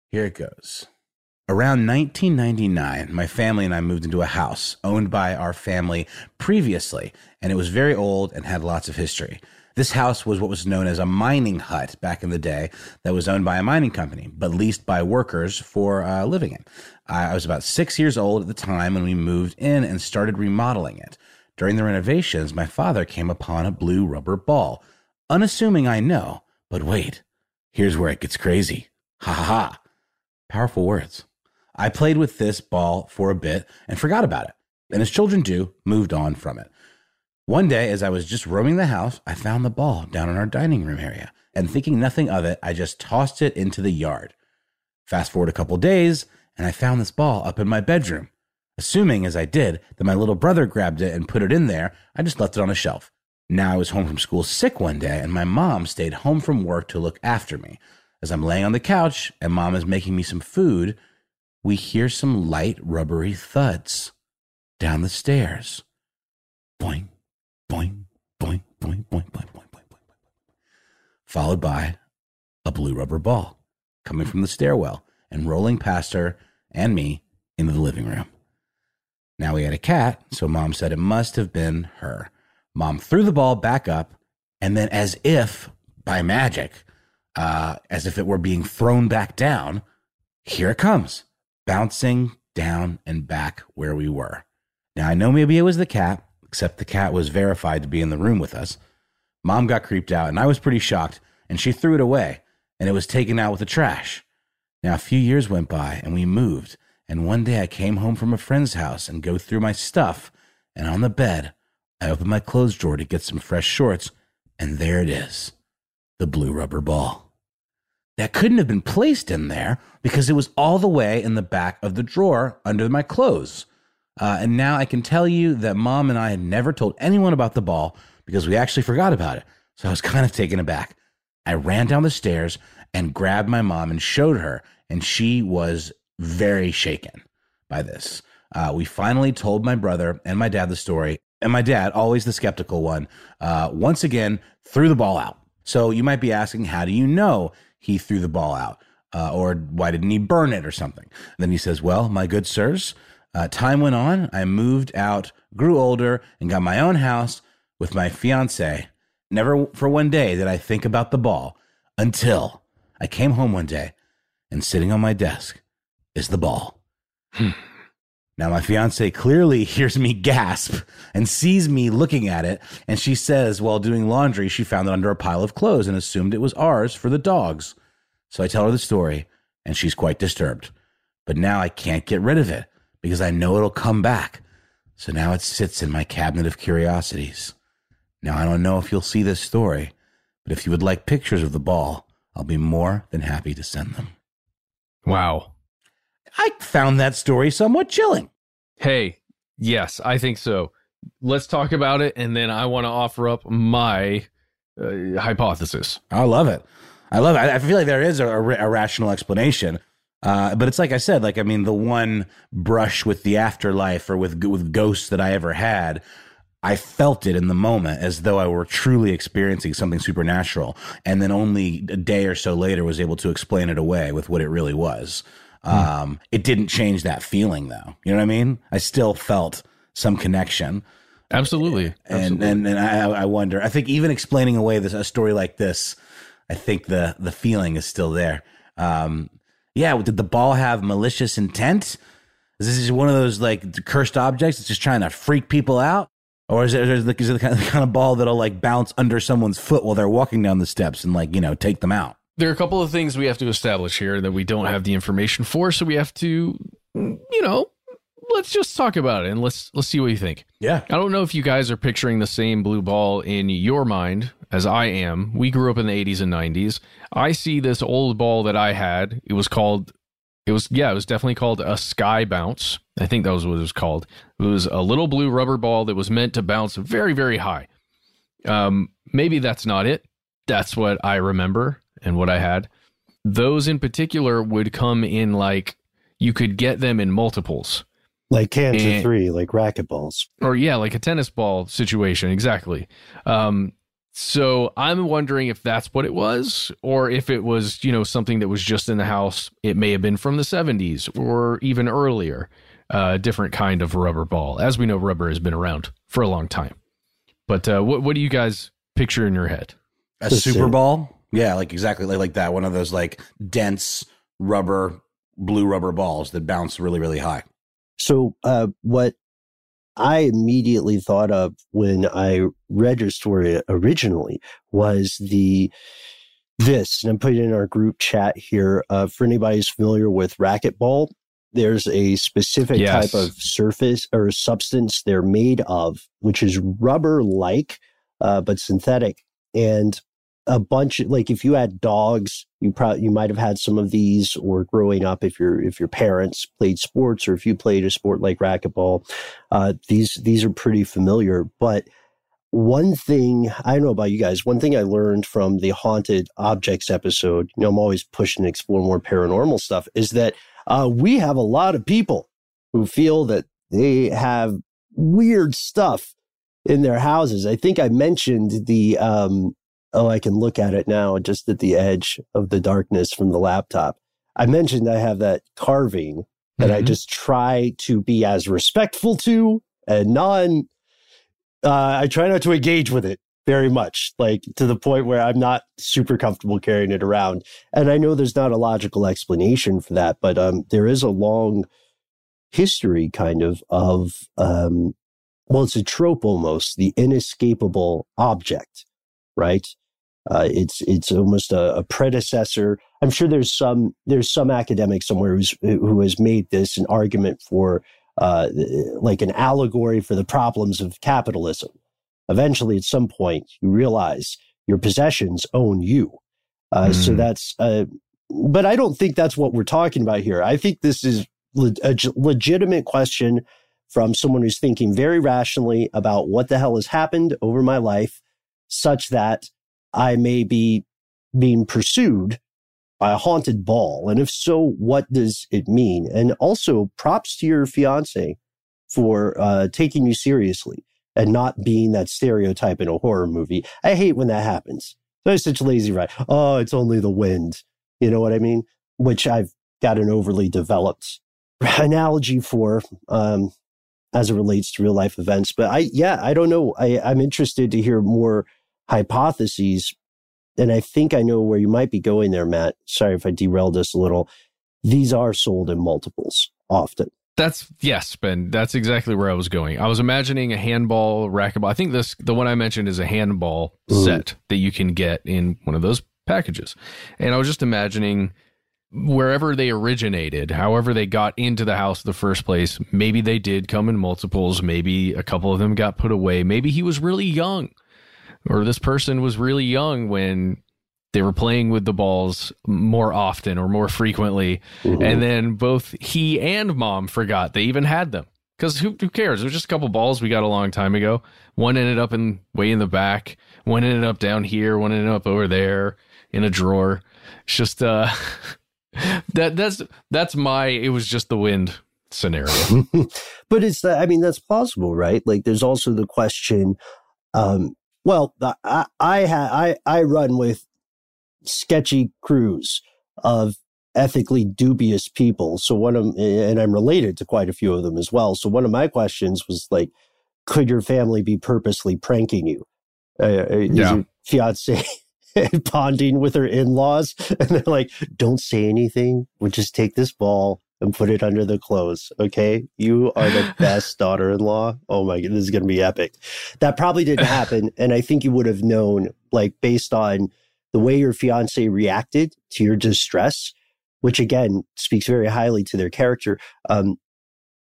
[0.09, 0.87] Here it goes.
[1.49, 6.07] Around 1999, my family and I moved into a house owned by our family
[6.37, 9.41] previously, and it was very old and had lots of history.
[9.75, 12.69] This house was what was known as a mining hut back in the day
[13.03, 16.63] that was owned by a mining company, but leased by workers for uh, living in.
[17.05, 20.37] I was about six years old at the time when we moved in and started
[20.37, 21.17] remodeling it.
[21.57, 24.81] During the renovations, my father came upon a blue rubber ball
[25.31, 27.23] unassuming I know, but wait,
[27.71, 28.89] here's where it gets crazy.
[29.21, 29.81] Ha ha ha.
[30.49, 31.23] Powerful words.
[31.73, 34.55] I played with this ball for a bit and forgot about it,
[34.91, 36.69] and as children do, moved on from it.
[37.45, 40.35] One day, as I was just roaming the house, I found the ball down in
[40.35, 43.89] our dining room area, and thinking nothing of it, I just tossed it into the
[43.89, 44.33] yard.
[45.05, 46.25] Fast forward a couple days,
[46.57, 48.29] and I found this ball up in my bedroom.
[48.77, 51.93] Assuming, as I did, that my little brother grabbed it and put it in there,
[52.15, 53.11] I just left it on a shelf.
[53.51, 56.63] Now I was home from school sick one day, and my mom stayed home from
[56.63, 57.79] work to look after me.
[58.23, 60.97] As I'm laying on the couch and mom is making me some food,
[61.61, 64.13] we hear some light, rubbery thuds
[64.79, 65.83] down the stairs.
[66.81, 67.09] Boing,
[67.69, 68.05] boing,
[68.41, 70.53] boing, boing, boing, boing, boing, boing, boing, boing,
[71.25, 71.97] followed by
[72.63, 73.59] a blue rubber ball
[74.05, 76.37] coming from the stairwell and rolling past her
[76.71, 77.21] and me
[77.57, 78.27] into the living room.
[79.37, 82.31] Now we had a cat, so mom said it must have been her.
[82.73, 84.13] Mom threw the ball back up,
[84.59, 85.69] and then, as if
[86.05, 86.83] by magic,
[87.35, 89.81] uh, as if it were being thrown back down,
[90.45, 91.23] here it comes,
[91.65, 94.45] bouncing down and back where we were.
[94.95, 98.01] Now, I know maybe it was the cat, except the cat was verified to be
[98.01, 98.77] in the room with us.
[99.43, 101.19] Mom got creeped out, and I was pretty shocked,
[101.49, 102.41] and she threw it away,
[102.79, 104.23] and it was taken out with the trash.
[104.83, 108.15] Now, a few years went by, and we moved, and one day I came home
[108.15, 110.31] from a friend's house and go through my stuff,
[110.75, 111.53] and on the bed,
[112.01, 114.09] I open my clothes drawer to get some fresh shorts,
[114.57, 115.51] and there it is
[116.17, 117.31] the blue rubber ball.
[118.17, 121.41] That couldn't have been placed in there because it was all the way in the
[121.41, 123.65] back of the drawer under my clothes.
[124.19, 127.33] Uh, and now I can tell you that mom and I had never told anyone
[127.33, 127.95] about the ball
[128.25, 129.43] because we actually forgot about it.
[129.77, 130.95] So I was kind of taken aback.
[131.45, 132.57] I ran down the stairs
[132.93, 137.23] and grabbed my mom and showed her, and she was very shaken
[137.69, 138.21] by this.
[138.53, 142.25] Uh, we finally told my brother and my dad the story, And my dad, always
[142.25, 143.07] the skeptical one,
[143.39, 145.39] uh, once again threw the ball out.
[145.63, 148.79] So you might be asking, how do you know he threw the ball out?
[149.13, 151.03] Uh, or why didn't he burn it or something?
[151.03, 152.95] And then he says, well, my good sirs,
[153.33, 154.29] uh, time went on.
[154.31, 157.41] I moved out, grew older, and got my own house
[157.79, 158.87] with my fiance.
[159.29, 161.57] Never for one day did I think about the ball
[161.97, 162.63] until
[162.99, 163.93] I came home one day
[164.51, 165.61] and sitting on my desk
[166.13, 166.79] is the ball.
[168.41, 170.83] Now, my fiance clearly hears me gasp
[171.13, 172.59] and sees me looking at it.
[172.87, 175.95] And she says, while doing laundry, she found it under a pile of clothes and
[175.95, 177.75] assumed it was ours for the dogs.
[178.29, 179.27] So I tell her the story,
[179.63, 180.71] and she's quite disturbed.
[181.27, 182.65] But now I can't get rid of it
[182.99, 184.41] because I know it'll come back.
[184.95, 187.53] So now it sits in my cabinet of curiosities.
[188.23, 189.91] Now, I don't know if you'll see this story,
[190.45, 193.61] but if you would like pictures of the ball, I'll be more than happy to
[193.61, 194.07] send them.
[195.05, 195.50] Wow.
[196.41, 198.31] I found that story somewhat chilling.
[198.77, 199.19] Hey,
[199.59, 200.71] yes, I think so.
[201.21, 204.25] Let's talk about it, and then I want to offer up my
[204.81, 205.99] uh, hypothesis.
[206.09, 206.65] I love it.
[207.11, 207.39] I love it.
[207.39, 209.77] I feel like there is a, a a rational explanation.
[210.23, 214.09] Uh, but it's like I said, like, I mean, the one brush with the afterlife
[214.09, 216.01] or with, with ghosts that I ever had,
[216.63, 220.75] I felt it in the moment as though I were truly experiencing something supernatural.
[221.05, 224.29] And then only a day or so later was able to explain it away with
[224.29, 225.23] what it really was.
[225.63, 227.95] Um, it didn't change that feeling though.
[228.03, 228.59] You know what I mean?
[228.71, 230.83] I still felt some connection.
[231.29, 231.93] Absolutely.
[232.05, 235.57] And, and, and I, I wonder, I think even explaining away this, a story like
[235.57, 235.95] this,
[236.49, 238.43] I think the, the feeling is still there.
[238.75, 239.29] Um,
[239.75, 239.95] yeah.
[240.01, 241.95] Did the ball have malicious intent?
[242.59, 245.79] Is this just one of those like cursed objects that's just trying to freak people
[245.79, 246.09] out?
[246.49, 248.35] Or is it, is it, is it the, kind of, the kind of ball that'll
[248.35, 251.53] like bounce under someone's foot while they're walking down the steps and like, you know,
[251.53, 252.17] take them out?
[252.41, 254.83] There are a couple of things we have to establish here that we don't have
[254.83, 256.57] the information for, so we have to,
[256.95, 257.69] you know,
[258.33, 260.45] let's just talk about it and let's let's see what you think.
[260.59, 260.81] Yeah.
[260.89, 264.31] I don't know if you guys are picturing the same blue ball in your mind
[264.51, 265.37] as I am.
[265.37, 266.79] We grew up in the 80s and 90s.
[267.13, 269.21] I see this old ball that I had.
[269.23, 269.91] It was called
[270.47, 272.79] it was yeah, it was definitely called a sky bounce.
[272.99, 274.07] I think that was what it was called.
[274.39, 277.67] It was a little blue rubber ball that was meant to bounce very very high.
[278.47, 280.03] Um maybe that's not it.
[280.47, 282.67] That's what I remember and what I had.
[283.23, 285.75] Those in particular would come in like
[286.19, 287.83] you could get them in multiples.
[288.29, 288.97] Like cans Eh.
[288.97, 290.27] of three, like racquetballs.
[290.41, 292.87] or yeah, like a tennis ball situation, exactly.
[293.25, 293.73] Um,
[294.13, 298.39] so I'm wondering if that's what it was, or if it was, you know, something
[298.39, 299.49] that was just in the house.
[299.63, 302.49] It may have been from the 70s or even earlier,
[302.89, 304.59] a different kind of rubber ball.
[304.59, 306.75] As we know, rubber has been around for a long time.
[307.47, 309.73] But uh, what what do you guys picture in your head?
[310.21, 310.71] A super same.
[310.71, 311.20] ball?
[311.31, 312.53] Yeah, like exactly like, like that.
[312.53, 314.05] One of those like dense
[314.39, 315.01] rubber,
[315.37, 317.43] blue rubber balls that bounce really, really high.
[317.99, 319.13] So, uh, what
[319.95, 325.71] I immediately thought of when I read your story originally was the
[326.59, 328.83] this, and I'm putting it in our group chat here.
[328.89, 331.09] Uh, for anybody who's familiar with racquetball,
[331.53, 333.11] there's a specific Yes.
[333.11, 337.79] type of surface or substance they're made of, which is rubber-like,
[338.21, 339.17] uh, but synthetic,
[339.53, 339.99] and
[340.47, 343.77] a bunch of, like if you had dogs you probably you might have had some
[343.77, 347.55] of these or growing up if your if your parents played sports or if you
[347.55, 349.07] played a sport like racquetball
[349.51, 351.45] uh, these these are pretty familiar.
[351.59, 351.87] But
[352.53, 356.27] one thing i don't know about you guys one thing i learned from the haunted
[356.35, 360.35] objects episode you know i'm always pushing to explore more paranormal stuff is that
[360.67, 362.29] uh, we have a lot of people
[362.73, 364.55] who feel that they have
[364.95, 366.13] weird stuff
[366.65, 367.45] in their houses.
[367.45, 369.55] I think i mentioned the um,
[369.93, 373.31] oh, I can look at it now just at the edge of the darkness from
[373.31, 373.97] the laptop.
[374.35, 376.23] I mentioned I have that carving
[376.57, 376.85] that I Mhm.
[376.87, 380.69] just try to be as respectful to and non,
[381.63, 385.21] uh, I try not to engage with it very much, like to the point where
[385.21, 387.43] I'm not super comfortable carrying it around.
[387.73, 391.09] And I know there's not a logical explanation for that, but um, there is a
[391.09, 391.65] long
[392.51, 394.93] history kind of of, um,
[395.47, 398.85] well, it's a trope almost, the inescapable object,
[399.35, 399.67] right?
[400.29, 402.77] Uh, it's it's almost a, a predecessor.
[403.01, 407.41] I'm sure there's some there's some academic somewhere who's who has made this an argument
[407.41, 407.83] for
[408.17, 408.49] uh,
[409.01, 411.71] like an allegory for the problems of capitalism.
[412.29, 416.19] Eventually, at some point, you realize your possessions own you.
[416.71, 417.17] Uh, So Hmm.
[417.17, 417.85] that's, uh,
[418.29, 420.43] but I don't think that's what we're talking about here.
[420.43, 423.41] I think this is le- a legitimate question
[423.89, 428.21] from someone who's thinking very rationally about what the hell has happened over my life,
[428.67, 429.49] such that
[429.93, 430.85] I may be
[431.37, 432.39] being pursued
[432.99, 434.09] by a haunted ball?
[434.09, 436.07] And if so, what does it mean?
[436.13, 438.37] And also, props to your fiance
[438.89, 440.83] for uh, taking you seriously.
[441.15, 443.65] and not being that stereotype in a horror movie.
[443.83, 444.95] I hate when that happens.
[445.25, 446.09] There's such lazy right.
[446.29, 447.63] Oh, it's only the wind.
[447.99, 448.63] You know what I mean?
[448.97, 451.19] Which I've got an overly developed
[451.61, 453.51] analogy for um,
[454.13, 455.51] as it relates to real life events.
[455.51, 456.73] But I, yeah, I don't know.
[456.79, 458.45] I, I'm interested to hear more
[458.89, 459.93] hypotheses.
[460.57, 462.75] And I think I know where you might be going there, Matt.
[462.85, 464.29] Sorry if I derailed us a little.
[464.83, 467.09] These are sold in multiples often.
[467.37, 468.51] That's yes, Ben.
[468.51, 469.79] That's exactly where I was going.
[469.79, 471.69] I was imagining a handball racquetball.
[471.69, 474.03] I think this the one I mentioned is a handball mm.
[474.03, 476.75] set that you can get in one of those packages.
[477.19, 478.33] And I was just imagining
[478.91, 483.39] wherever they originated, however they got into the house in the first place, maybe they
[483.39, 486.99] did come in multiples, maybe a couple of them got put away, maybe he was
[486.99, 487.69] really young
[488.49, 490.57] or this person was really young when
[491.13, 494.61] they were playing with the balls more often or more frequently.
[494.83, 495.01] Mm-hmm.
[495.01, 498.25] and then both he and mom forgot they even had them.
[498.57, 499.41] Because who, who cares?
[499.41, 501.23] It was just a couple balls we got a long time ago.
[501.55, 503.37] One ended up in way in the back.
[503.63, 504.77] One ended up down here.
[504.77, 505.97] One ended up over there
[506.31, 507.01] in a drawer.
[507.43, 508.07] It's just uh
[509.33, 509.81] that that's
[510.11, 511.79] that's my it was just the wind
[512.11, 512.53] scenario.
[513.49, 515.21] But it's i mean that's plausible right?
[515.25, 516.77] Like there's also the question
[517.33, 517.75] um
[518.05, 518.33] well
[518.63, 520.65] i i ha, i i run with
[521.43, 522.81] sketchy crews
[523.23, 523.55] of
[523.95, 525.57] ethically dubious people.
[525.57, 528.35] So one of and i'm related to quite a few of them as well.
[528.35, 529.89] So one of my questions was like
[530.45, 532.65] could your family be purposely pranking you?
[533.21, 533.93] Uh, uh is yeah.
[533.95, 534.83] your fiance
[535.71, 537.15] bonding with her in-laws?
[537.39, 539.27] And they're like don't say anything.
[539.39, 542.67] We'll just take this ball and put it under the clothes okay?
[542.77, 544.77] You are the best daughter-in-law.
[544.89, 546.15] Oh my god this is going to be epic.
[546.59, 550.29] That probably didn't happen and i think you would have known like based on
[550.73, 553.53] the way your fiance reacted to your distress
[554.01, 556.97] which again speaks very highly to their character um,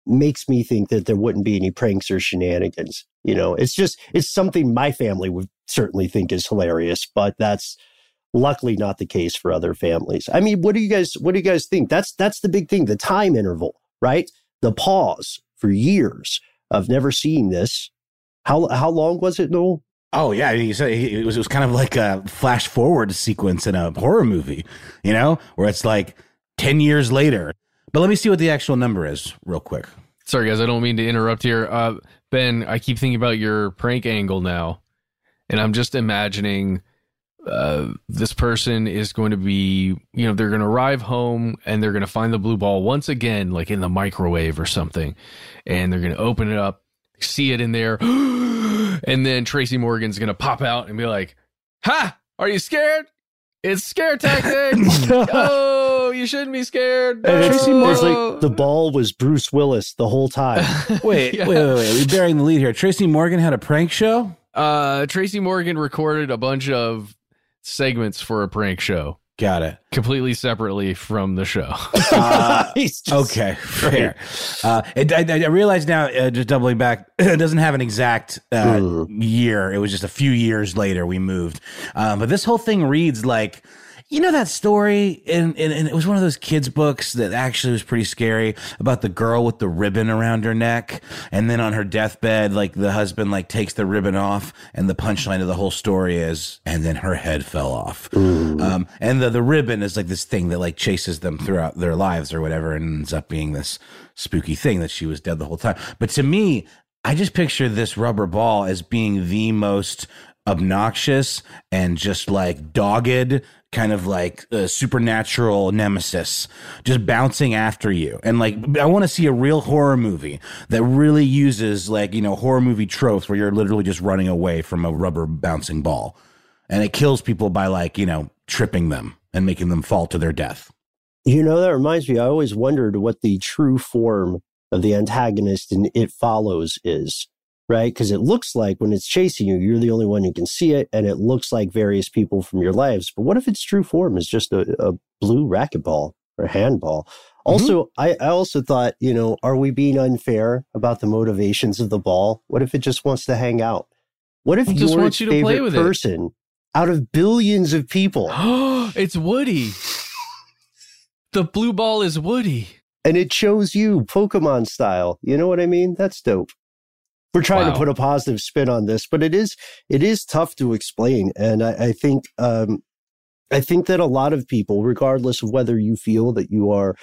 [0.09, 3.05] makes me think that there wouldn't be any pranks or shenanigans.
[3.23, 7.77] You know, it's just, it's something my family would certainly think is hilarious, but that's
[8.33, 10.29] luckily not the case for other families.
[10.33, 11.89] I mean, what do you guys, what do you guys think?
[11.89, 14.29] That's, that's the big thing, the time interval, right?
[14.61, 17.91] The pause for years of never seeing this.
[18.45, 19.83] How, how long was it, Noel?
[20.11, 23.67] Oh yeah, he said it was it was kind of like a flash forward sequence
[23.67, 24.65] in a horror movie,
[25.03, 26.17] you know, where it's like
[26.57, 27.53] ten years later.
[27.93, 29.85] But let me see what the actual number is, real quick.
[30.25, 31.67] Sorry, guys, I don't mean to interrupt here.
[31.69, 31.97] Uh,
[32.31, 34.81] ben, I keep thinking about your prank angle now,
[35.47, 36.81] and I'm just imagining
[37.47, 41.81] uh, this person is going to be, you know, they're going to arrive home and
[41.81, 45.15] they're going to find the blue ball once again, like in the microwave or something,
[45.65, 46.83] and they're going to open it up,
[47.19, 51.35] see it in there, and then Tracy Morgan's going to pop out and be like,
[51.85, 52.17] "Ha!
[52.37, 53.05] Are you scared?
[53.61, 55.05] It's scare tactics.
[55.11, 57.23] oh, you shouldn't be scared.
[57.23, 57.47] No.
[57.49, 60.65] Tracy like the ball was Bruce Willis the whole time.
[61.03, 61.45] wait, yeah.
[61.45, 61.93] wait, wait, wait.
[61.93, 62.71] We're burying the lead here.
[62.71, 64.37] Tracy Morgan had a prank show.
[64.53, 67.17] Uh, Tracy Morgan recorded a bunch of
[67.61, 69.19] segments for a prank show.
[69.39, 69.77] Got it.
[69.93, 71.73] Completely separately from the show.
[72.11, 72.73] Uh,
[73.11, 74.15] okay, fair.
[74.63, 78.39] Uh, it, I, I, realize now, uh, just doubling back, it doesn't have an exact
[78.51, 79.71] uh, year.
[79.71, 81.61] It was just a few years later we moved.
[81.93, 83.63] Um, but this whole thing reads like
[84.09, 87.31] you know that story, and, and, and, it was one of those kids' books that
[87.31, 91.59] actually was pretty scary about the girl with the ribbon around her neck, and then
[91.59, 95.47] on her deathbed, like the husband like takes the ribbon off, and the punchline of
[95.47, 98.09] the whole story is, and then her head fell off.
[98.61, 101.95] Um, and the the ribbon is like this thing that like chases them throughout their
[101.95, 103.77] lives or whatever, and ends up being this
[104.15, 105.77] spooky thing that she was dead the whole time.
[105.99, 106.67] But to me,
[107.05, 110.07] I just picture this rubber ball as being the most
[110.47, 113.41] obnoxious and just like dogged
[113.71, 116.47] kind of like a supernatural nemesis
[116.83, 118.19] just bouncing after you.
[118.23, 120.39] And like, I want to see a real horror movie
[120.69, 124.61] that really uses like, you know, horror movie tropes where you're literally just running away
[124.61, 126.17] from a rubber bouncing ball
[126.69, 130.17] and it kills people by like, you know, tripping them and making them fall to
[130.17, 130.71] their death.
[131.25, 134.41] You know, that reminds me, I always wondered what the true form
[134.71, 137.27] of the antagonist in It Follows is
[137.69, 137.93] right?
[137.93, 140.73] Because it looks like when it's chasing you, you're the only one who can see
[140.73, 143.13] it, and it looks like various people from your lives.
[143.15, 147.03] But what if its true form is just a, a blue racquetball or handball?
[147.03, 147.51] Mm-hmm.
[147.51, 148.01] Also, mm-hmm.
[148.01, 151.99] I, I also thought, you know, are we being unfair about the motivations of the
[151.99, 152.43] ball?
[152.47, 153.87] What if it just wants to hang out?
[154.43, 156.31] What if it just wants you to play with person it.
[156.73, 158.29] out of billions of people?
[158.95, 159.71] it's Woody.
[161.31, 162.69] The blue ball is Woody.
[163.05, 165.19] And it chose you Pokemon style.
[165.21, 165.93] You know what I mean?
[165.95, 166.49] That's dope
[167.33, 167.73] we're trying wow.
[167.73, 169.55] to put a positive spin on this, but it is
[169.89, 172.79] it is tough to explain, and I, I think um,
[173.51, 176.95] I think that a lot of people, regardless of whether you feel that you are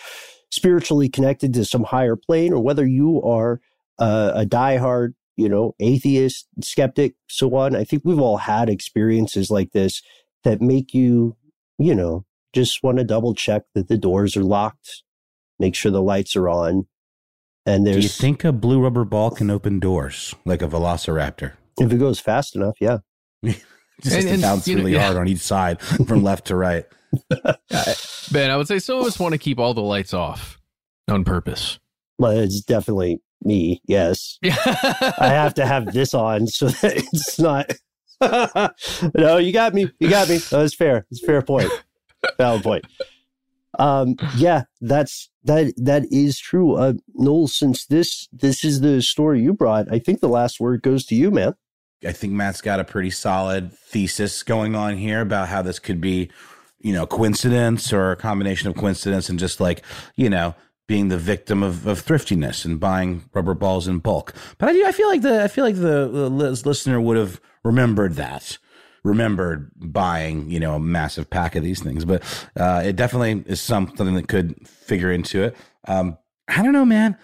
[0.51, 3.61] spiritually connected to some higher plane or whether you are
[3.99, 7.77] uh, a diehard you know, atheist, skeptic, so on.
[7.77, 10.03] I think we've all had experiences like this
[10.45, 11.37] that make you,
[11.79, 12.25] you know,
[12.55, 15.03] just want to double check that the doors are locked,
[15.59, 16.87] make sure the lights are on.
[17.67, 21.53] And Do you think a blue rubber ball can open doors like a velociraptor?
[21.79, 22.99] if it goes fast enough, yeah.
[23.43, 25.05] Just And- and, bounce you know, really yeah.
[25.05, 26.85] hard on each side from left to right.
[28.33, 30.59] Ben, I would say some of us want to keep all the lights off
[31.09, 31.79] on purpose.
[32.19, 33.81] Well, it's definitely me.
[33.87, 34.39] Yes.
[34.43, 37.73] I have to have this on so that it's not.
[39.15, 39.91] no, you got me.
[39.99, 40.39] You got me.
[40.39, 41.07] That's fair.
[41.11, 41.71] It's a fair point.
[42.39, 42.85] Valid point.
[43.79, 45.73] Um, yeah, that's that.
[45.77, 46.77] That is true.
[46.77, 50.83] Uh, Noel, since this this is the story you brought, I think the last word
[50.83, 51.55] goes to you, man.
[52.07, 56.01] I think Matt's got a pretty solid thesis going on here about how this could
[56.01, 56.31] be,
[56.79, 59.83] you know, coincidence or a combination of coincidence and just like,
[60.15, 60.55] you know,
[60.87, 64.35] being the victim of, of thriftiness and buying rubber balls in bulk.
[64.59, 67.41] But I do, I feel like the, I feel like the, the listener would have
[67.65, 68.59] remembered that,
[69.07, 72.05] remembered buying, you know, a massive pack of these things.
[72.05, 72.23] But
[72.57, 75.57] uh, it definitely is something that could figure into it.
[75.87, 77.17] Um, I don't know, man.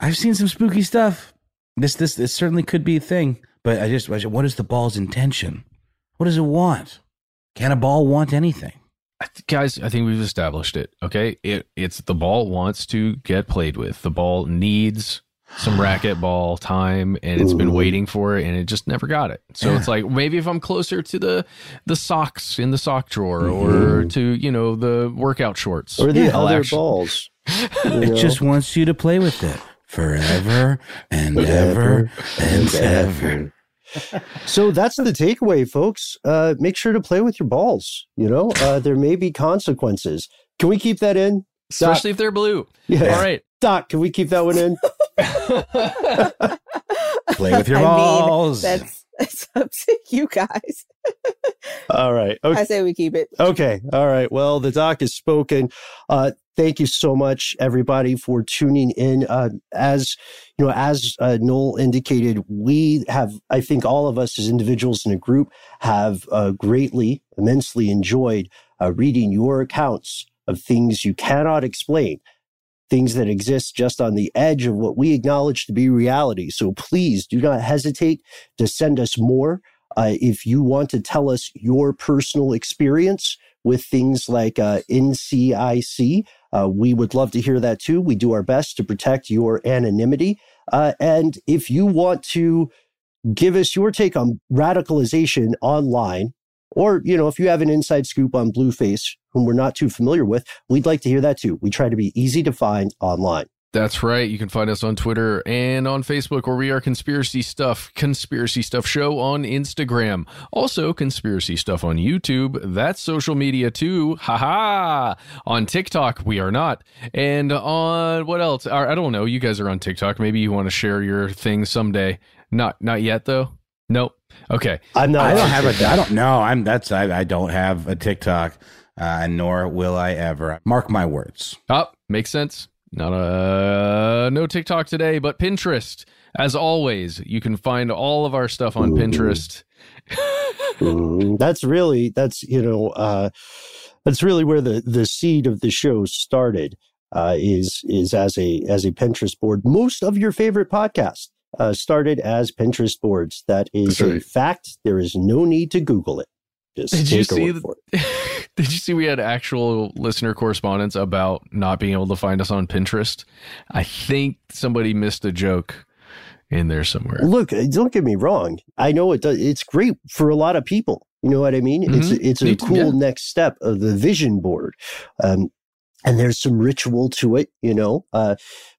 [0.00, 1.32] I've seen some spooky stuff.
[1.76, 3.38] This, this, this certainly could be a thing.
[3.64, 5.64] But I just, what is the ball's intention?
[6.16, 7.00] What does it want?
[7.54, 8.72] Can a ball want anything?
[9.46, 10.94] Guys, I think we've established it.
[11.00, 14.02] Okay, it it's the ball wants to get played with.
[14.02, 15.22] The ball needs
[15.58, 19.42] some racquetball time, and it's been waiting for it, and it just never got it.
[19.54, 19.78] So Yeah.
[19.78, 21.44] it's like maybe if I'm closer to the
[21.86, 26.20] the socks in the sock drawer, or to you know the workout shorts, Or the
[26.20, 27.30] Yeah, other actu- balls.
[27.84, 28.14] you It know?
[28.14, 30.78] just wants you to play with it forever
[31.10, 33.52] and ever and ever.
[34.46, 36.16] So that's the takeaway, folks.
[36.24, 38.06] Uh, make sure to play with your balls.
[38.16, 40.28] You know, uh, there may be consequences.
[40.58, 41.44] Can we keep that in?
[41.70, 42.66] especially if they're blue.
[42.86, 43.14] Yeah.
[43.16, 43.40] All right.
[43.62, 44.76] Doc, can we keep that one in?
[47.32, 48.62] Play with your I mean, balls.
[48.62, 50.86] That's it's up to you guys.
[51.90, 52.38] All right.
[52.42, 52.60] Okay.
[52.60, 53.28] I say we keep it.
[53.38, 53.80] Okay.
[53.92, 54.30] All right.
[54.30, 55.70] Well, the doc has spoken.
[56.08, 59.26] Uh, thank you so much, everybody, for tuning in.
[59.28, 60.16] Uh, as
[60.58, 65.04] you know, as uh, Noel indicated, we have, I think, all of us as individuals
[65.04, 68.48] in a group have uh, greatly, immensely enjoyed
[68.80, 72.20] uh, reading your accounts of things you cannot explain.
[72.92, 76.50] Things that exist just on the edge of what we acknowledge to be reality.
[76.50, 78.20] So please do not hesitate
[78.58, 79.62] to send us more.
[79.96, 86.26] Uh, if you want to tell us your personal experience with things like uh, NCIC,
[86.52, 87.98] uh, we would love to hear that too.
[87.98, 90.38] We do our best to protect your anonymity.
[90.70, 92.70] Uh, and if you want to
[93.32, 96.34] give us your take on radicalization online,
[96.76, 99.88] or you know, if you have an inside scoop on Blueface, whom we're not too
[99.88, 101.58] familiar with, we'd like to hear that too.
[101.62, 103.46] We try to be easy to find online.
[103.72, 104.28] That's right.
[104.28, 108.60] You can find us on Twitter and on Facebook, where we are Conspiracy Stuff, Conspiracy
[108.60, 110.26] Stuff Show on Instagram.
[110.52, 112.60] Also, Conspiracy Stuff on YouTube.
[112.62, 114.16] That's social media too.
[114.16, 115.16] Ha ha.
[115.46, 116.84] On TikTok, we are not.
[117.14, 118.66] And on what else?
[118.66, 119.24] I don't know.
[119.24, 120.20] You guys are on TikTok.
[120.20, 122.18] Maybe you want to share your thing someday.
[122.50, 123.52] Not not yet though.
[123.92, 124.16] Nope.
[124.50, 124.80] Okay.
[124.94, 125.26] I'm not.
[125.26, 125.72] I don't on have a.
[125.72, 125.88] TikTok.
[125.92, 126.40] I don't know.
[126.40, 126.64] I'm.
[126.64, 126.90] That's.
[126.90, 127.20] I.
[127.20, 128.56] I don't have a TikTok,
[128.96, 130.60] uh, nor will I ever.
[130.64, 131.58] Mark my words.
[131.68, 132.68] Oh, makes sense.
[132.90, 136.04] Not a no TikTok today, but Pinterest.
[136.38, 138.96] As always, you can find all of our stuff on Ooh.
[138.96, 139.62] Pinterest.
[140.78, 143.28] Mm, that's really that's you know uh,
[144.04, 146.76] that's really where the the seed of the show started.
[147.14, 149.60] Uh, is is as a as a Pinterest board.
[149.64, 151.28] Most of your favorite podcasts
[151.58, 153.44] uh, started as Pinterest boards.
[153.48, 154.78] That is That's a fact.
[154.84, 156.28] There is no need to Google it.
[156.76, 157.74] Just Did you see the-
[158.56, 162.50] Did you see we had actual listener correspondence about not being able to find us
[162.50, 163.24] on Pinterest?
[163.70, 165.86] I think somebody missed a joke
[166.50, 167.20] in there somewhere.
[167.22, 168.58] Look, uh, don't get me wrong.
[168.76, 169.40] I know it does.
[169.40, 171.06] It's great for a lot of people.
[171.22, 171.82] You know what I mean?
[171.94, 172.18] It's Mhm.
[172.22, 172.90] it's a Me cool yeah.
[172.92, 174.74] next step of the vision board,
[175.22, 175.50] um,
[176.04, 177.48] and there's some ritual to it.
[177.62, 178.34] You know, uh,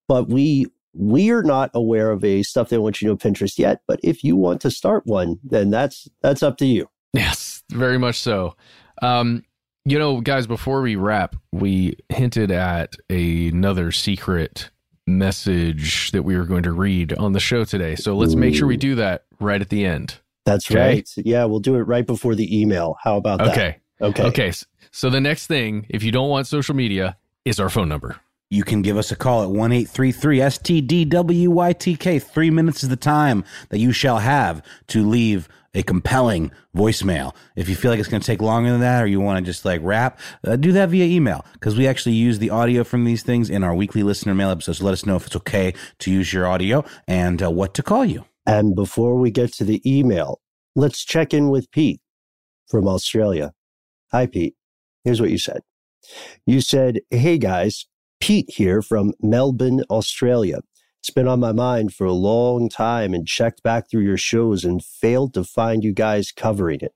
[0.07, 3.57] but we we are not aware of a stuff they want you to know Pinterest
[3.57, 3.81] yet.
[3.87, 6.87] But if you want to start one, then that's that's up to you.
[7.13, 8.55] Yes, very much so.
[9.01, 9.43] Um,
[9.85, 14.69] you know, guys, before we wrap, we hinted at another secret
[15.05, 17.95] message that we were going to read on the show today.
[17.95, 20.19] So let's make sure we do that right at the end.
[20.45, 20.79] That's Okay.
[20.79, 21.09] right.
[21.17, 22.97] Yeah, we'll do it right before the email.
[23.03, 23.49] How about that?
[23.51, 23.77] Okay.
[24.01, 24.23] Okay.
[24.23, 24.53] Okay.
[24.91, 28.17] So the next thing, if you don't want social media, is our phone number.
[28.53, 32.21] You can give us a call at one eight three three STDWYTK.
[32.21, 37.35] Three minutes is the time that you shall have to leave a compelling voicemail.
[37.55, 39.43] If you feel like it's going to take longer than that or you want to
[39.43, 43.05] just like rap, uh, do that via email because we actually use the audio from
[43.05, 44.83] these things in our weekly listener mail episodes.
[44.83, 48.05] Let us know if it's okay to use your audio and uh, what to call
[48.05, 48.23] you.
[48.45, 50.41] And before we get to the email,
[50.75, 52.01] let's check in with Pete
[52.67, 53.53] from Australia.
[54.11, 54.53] Hi, Pete.
[55.03, 55.61] Here's what you said.
[56.45, 57.87] You said, Hey guys,
[58.23, 60.59] Pete here from Melbourne, Australia.
[61.01, 64.63] It's been on my mind for a long time and checked back through your shows
[64.63, 66.93] and failed to find you guys covering it.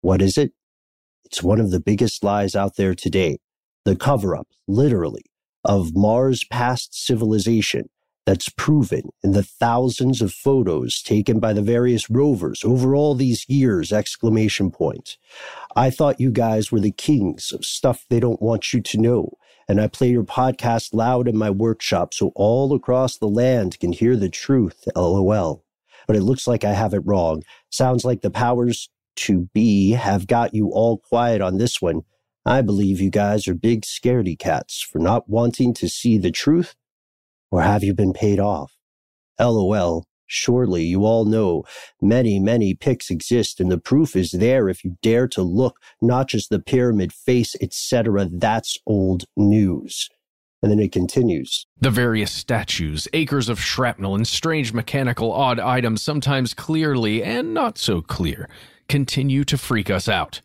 [0.00, 0.52] What is it?
[1.26, 3.36] It's one of the biggest lies out there today.
[3.84, 5.26] The cover up, literally,
[5.62, 7.90] of Mars past civilization
[8.24, 13.44] that's proven in the thousands of photos taken by the various rovers over all these
[13.46, 15.18] years, exclamation point.
[15.76, 19.36] I thought you guys were the kings of stuff they don't want you to know
[19.72, 23.90] and I play your podcast loud in my workshop so all across the land can
[23.90, 25.64] hear the truth, lol.
[26.06, 27.42] But it looks like I have it wrong.
[27.70, 32.02] Sounds like the powers to be have got you all quiet on this one.
[32.44, 36.74] I believe you guys are big scaredy cats for not wanting to see the truth.
[37.50, 38.76] Or have you been paid off?
[39.40, 40.04] LOL.
[40.32, 41.62] Surely you all know
[42.00, 46.26] many, many pics exist and the proof is there if you dare to look, not
[46.26, 48.28] just the pyramid face, etc.
[48.32, 50.08] That's old news.
[50.62, 51.66] And then it continues.
[51.80, 57.76] The various statues, acres of shrapnel, and strange mechanical odd items, sometimes clearly and not
[57.76, 58.48] so clear,
[58.88, 60.40] continue to freak us out.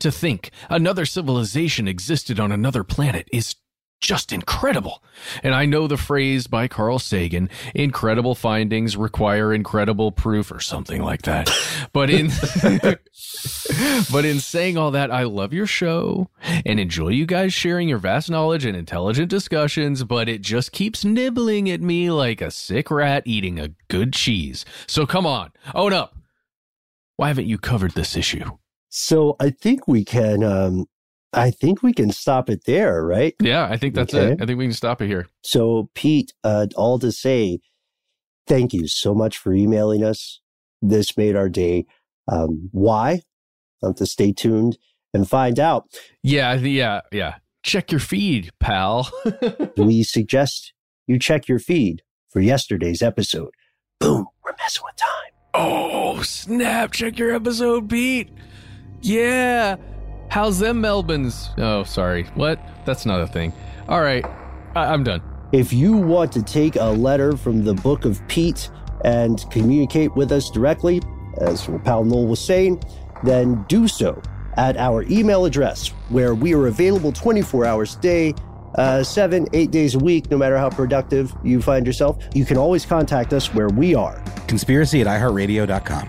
[0.00, 3.54] To think another civilization existed on another planet is
[4.00, 5.02] just incredible.
[5.42, 11.02] And I know the phrase by Carl Sagan, incredible findings require incredible proof or something
[11.02, 11.50] like that.
[11.92, 12.30] But in
[14.10, 17.98] But in saying all that, I love your show and enjoy you guys sharing your
[17.98, 22.90] vast knowledge and intelligent discussions, but it just keeps nibbling at me like a sick
[22.90, 24.64] rat eating a good cheese.
[24.86, 26.16] So come on, own up.
[27.16, 28.58] Why haven't you covered this issue?
[28.88, 30.86] So I think we can um
[31.32, 33.34] I think we can stop it there, right?
[33.40, 34.32] Yeah, I think that's Okay.
[34.32, 34.42] it.
[34.42, 35.26] I think we can stop it here.
[35.42, 37.60] So, Pete, uh, all to say,
[38.46, 40.40] thank you so much for emailing us.
[40.80, 41.84] This made our day.
[42.30, 43.20] Um, why?
[43.82, 44.78] I'll have to stay tuned
[45.12, 45.84] and find out.
[46.22, 47.36] Yeah, yeah, yeah.
[47.62, 49.10] Check your feed, pal.
[49.76, 50.72] We suggest
[51.06, 53.50] you check your feed for yesterday's episode.
[54.00, 55.32] Boom, we're messing with time.
[55.54, 56.92] oh, snap.
[56.92, 58.30] Check your episode, Pete.
[59.02, 59.76] Yeah.
[60.28, 61.50] How's them Melbournes?
[61.58, 62.24] Oh, sorry.
[62.34, 62.60] What?
[62.84, 63.52] That's not a thing.
[63.88, 64.24] All right.
[64.74, 65.22] I- I'm done.
[65.52, 68.70] If you want to take a letter from the book of Pete
[69.04, 71.00] and communicate with us directly,
[71.38, 72.82] as your pal Noel was saying,
[73.24, 74.20] then do so
[74.58, 78.34] at our email address, where we are available 24 hours a day,
[78.74, 82.22] uh, seven, eight days a week, no matter how productive you find yourself.
[82.34, 84.22] You can always contact us where we are.
[84.48, 86.08] Conspiracy at iHeartRadio.com.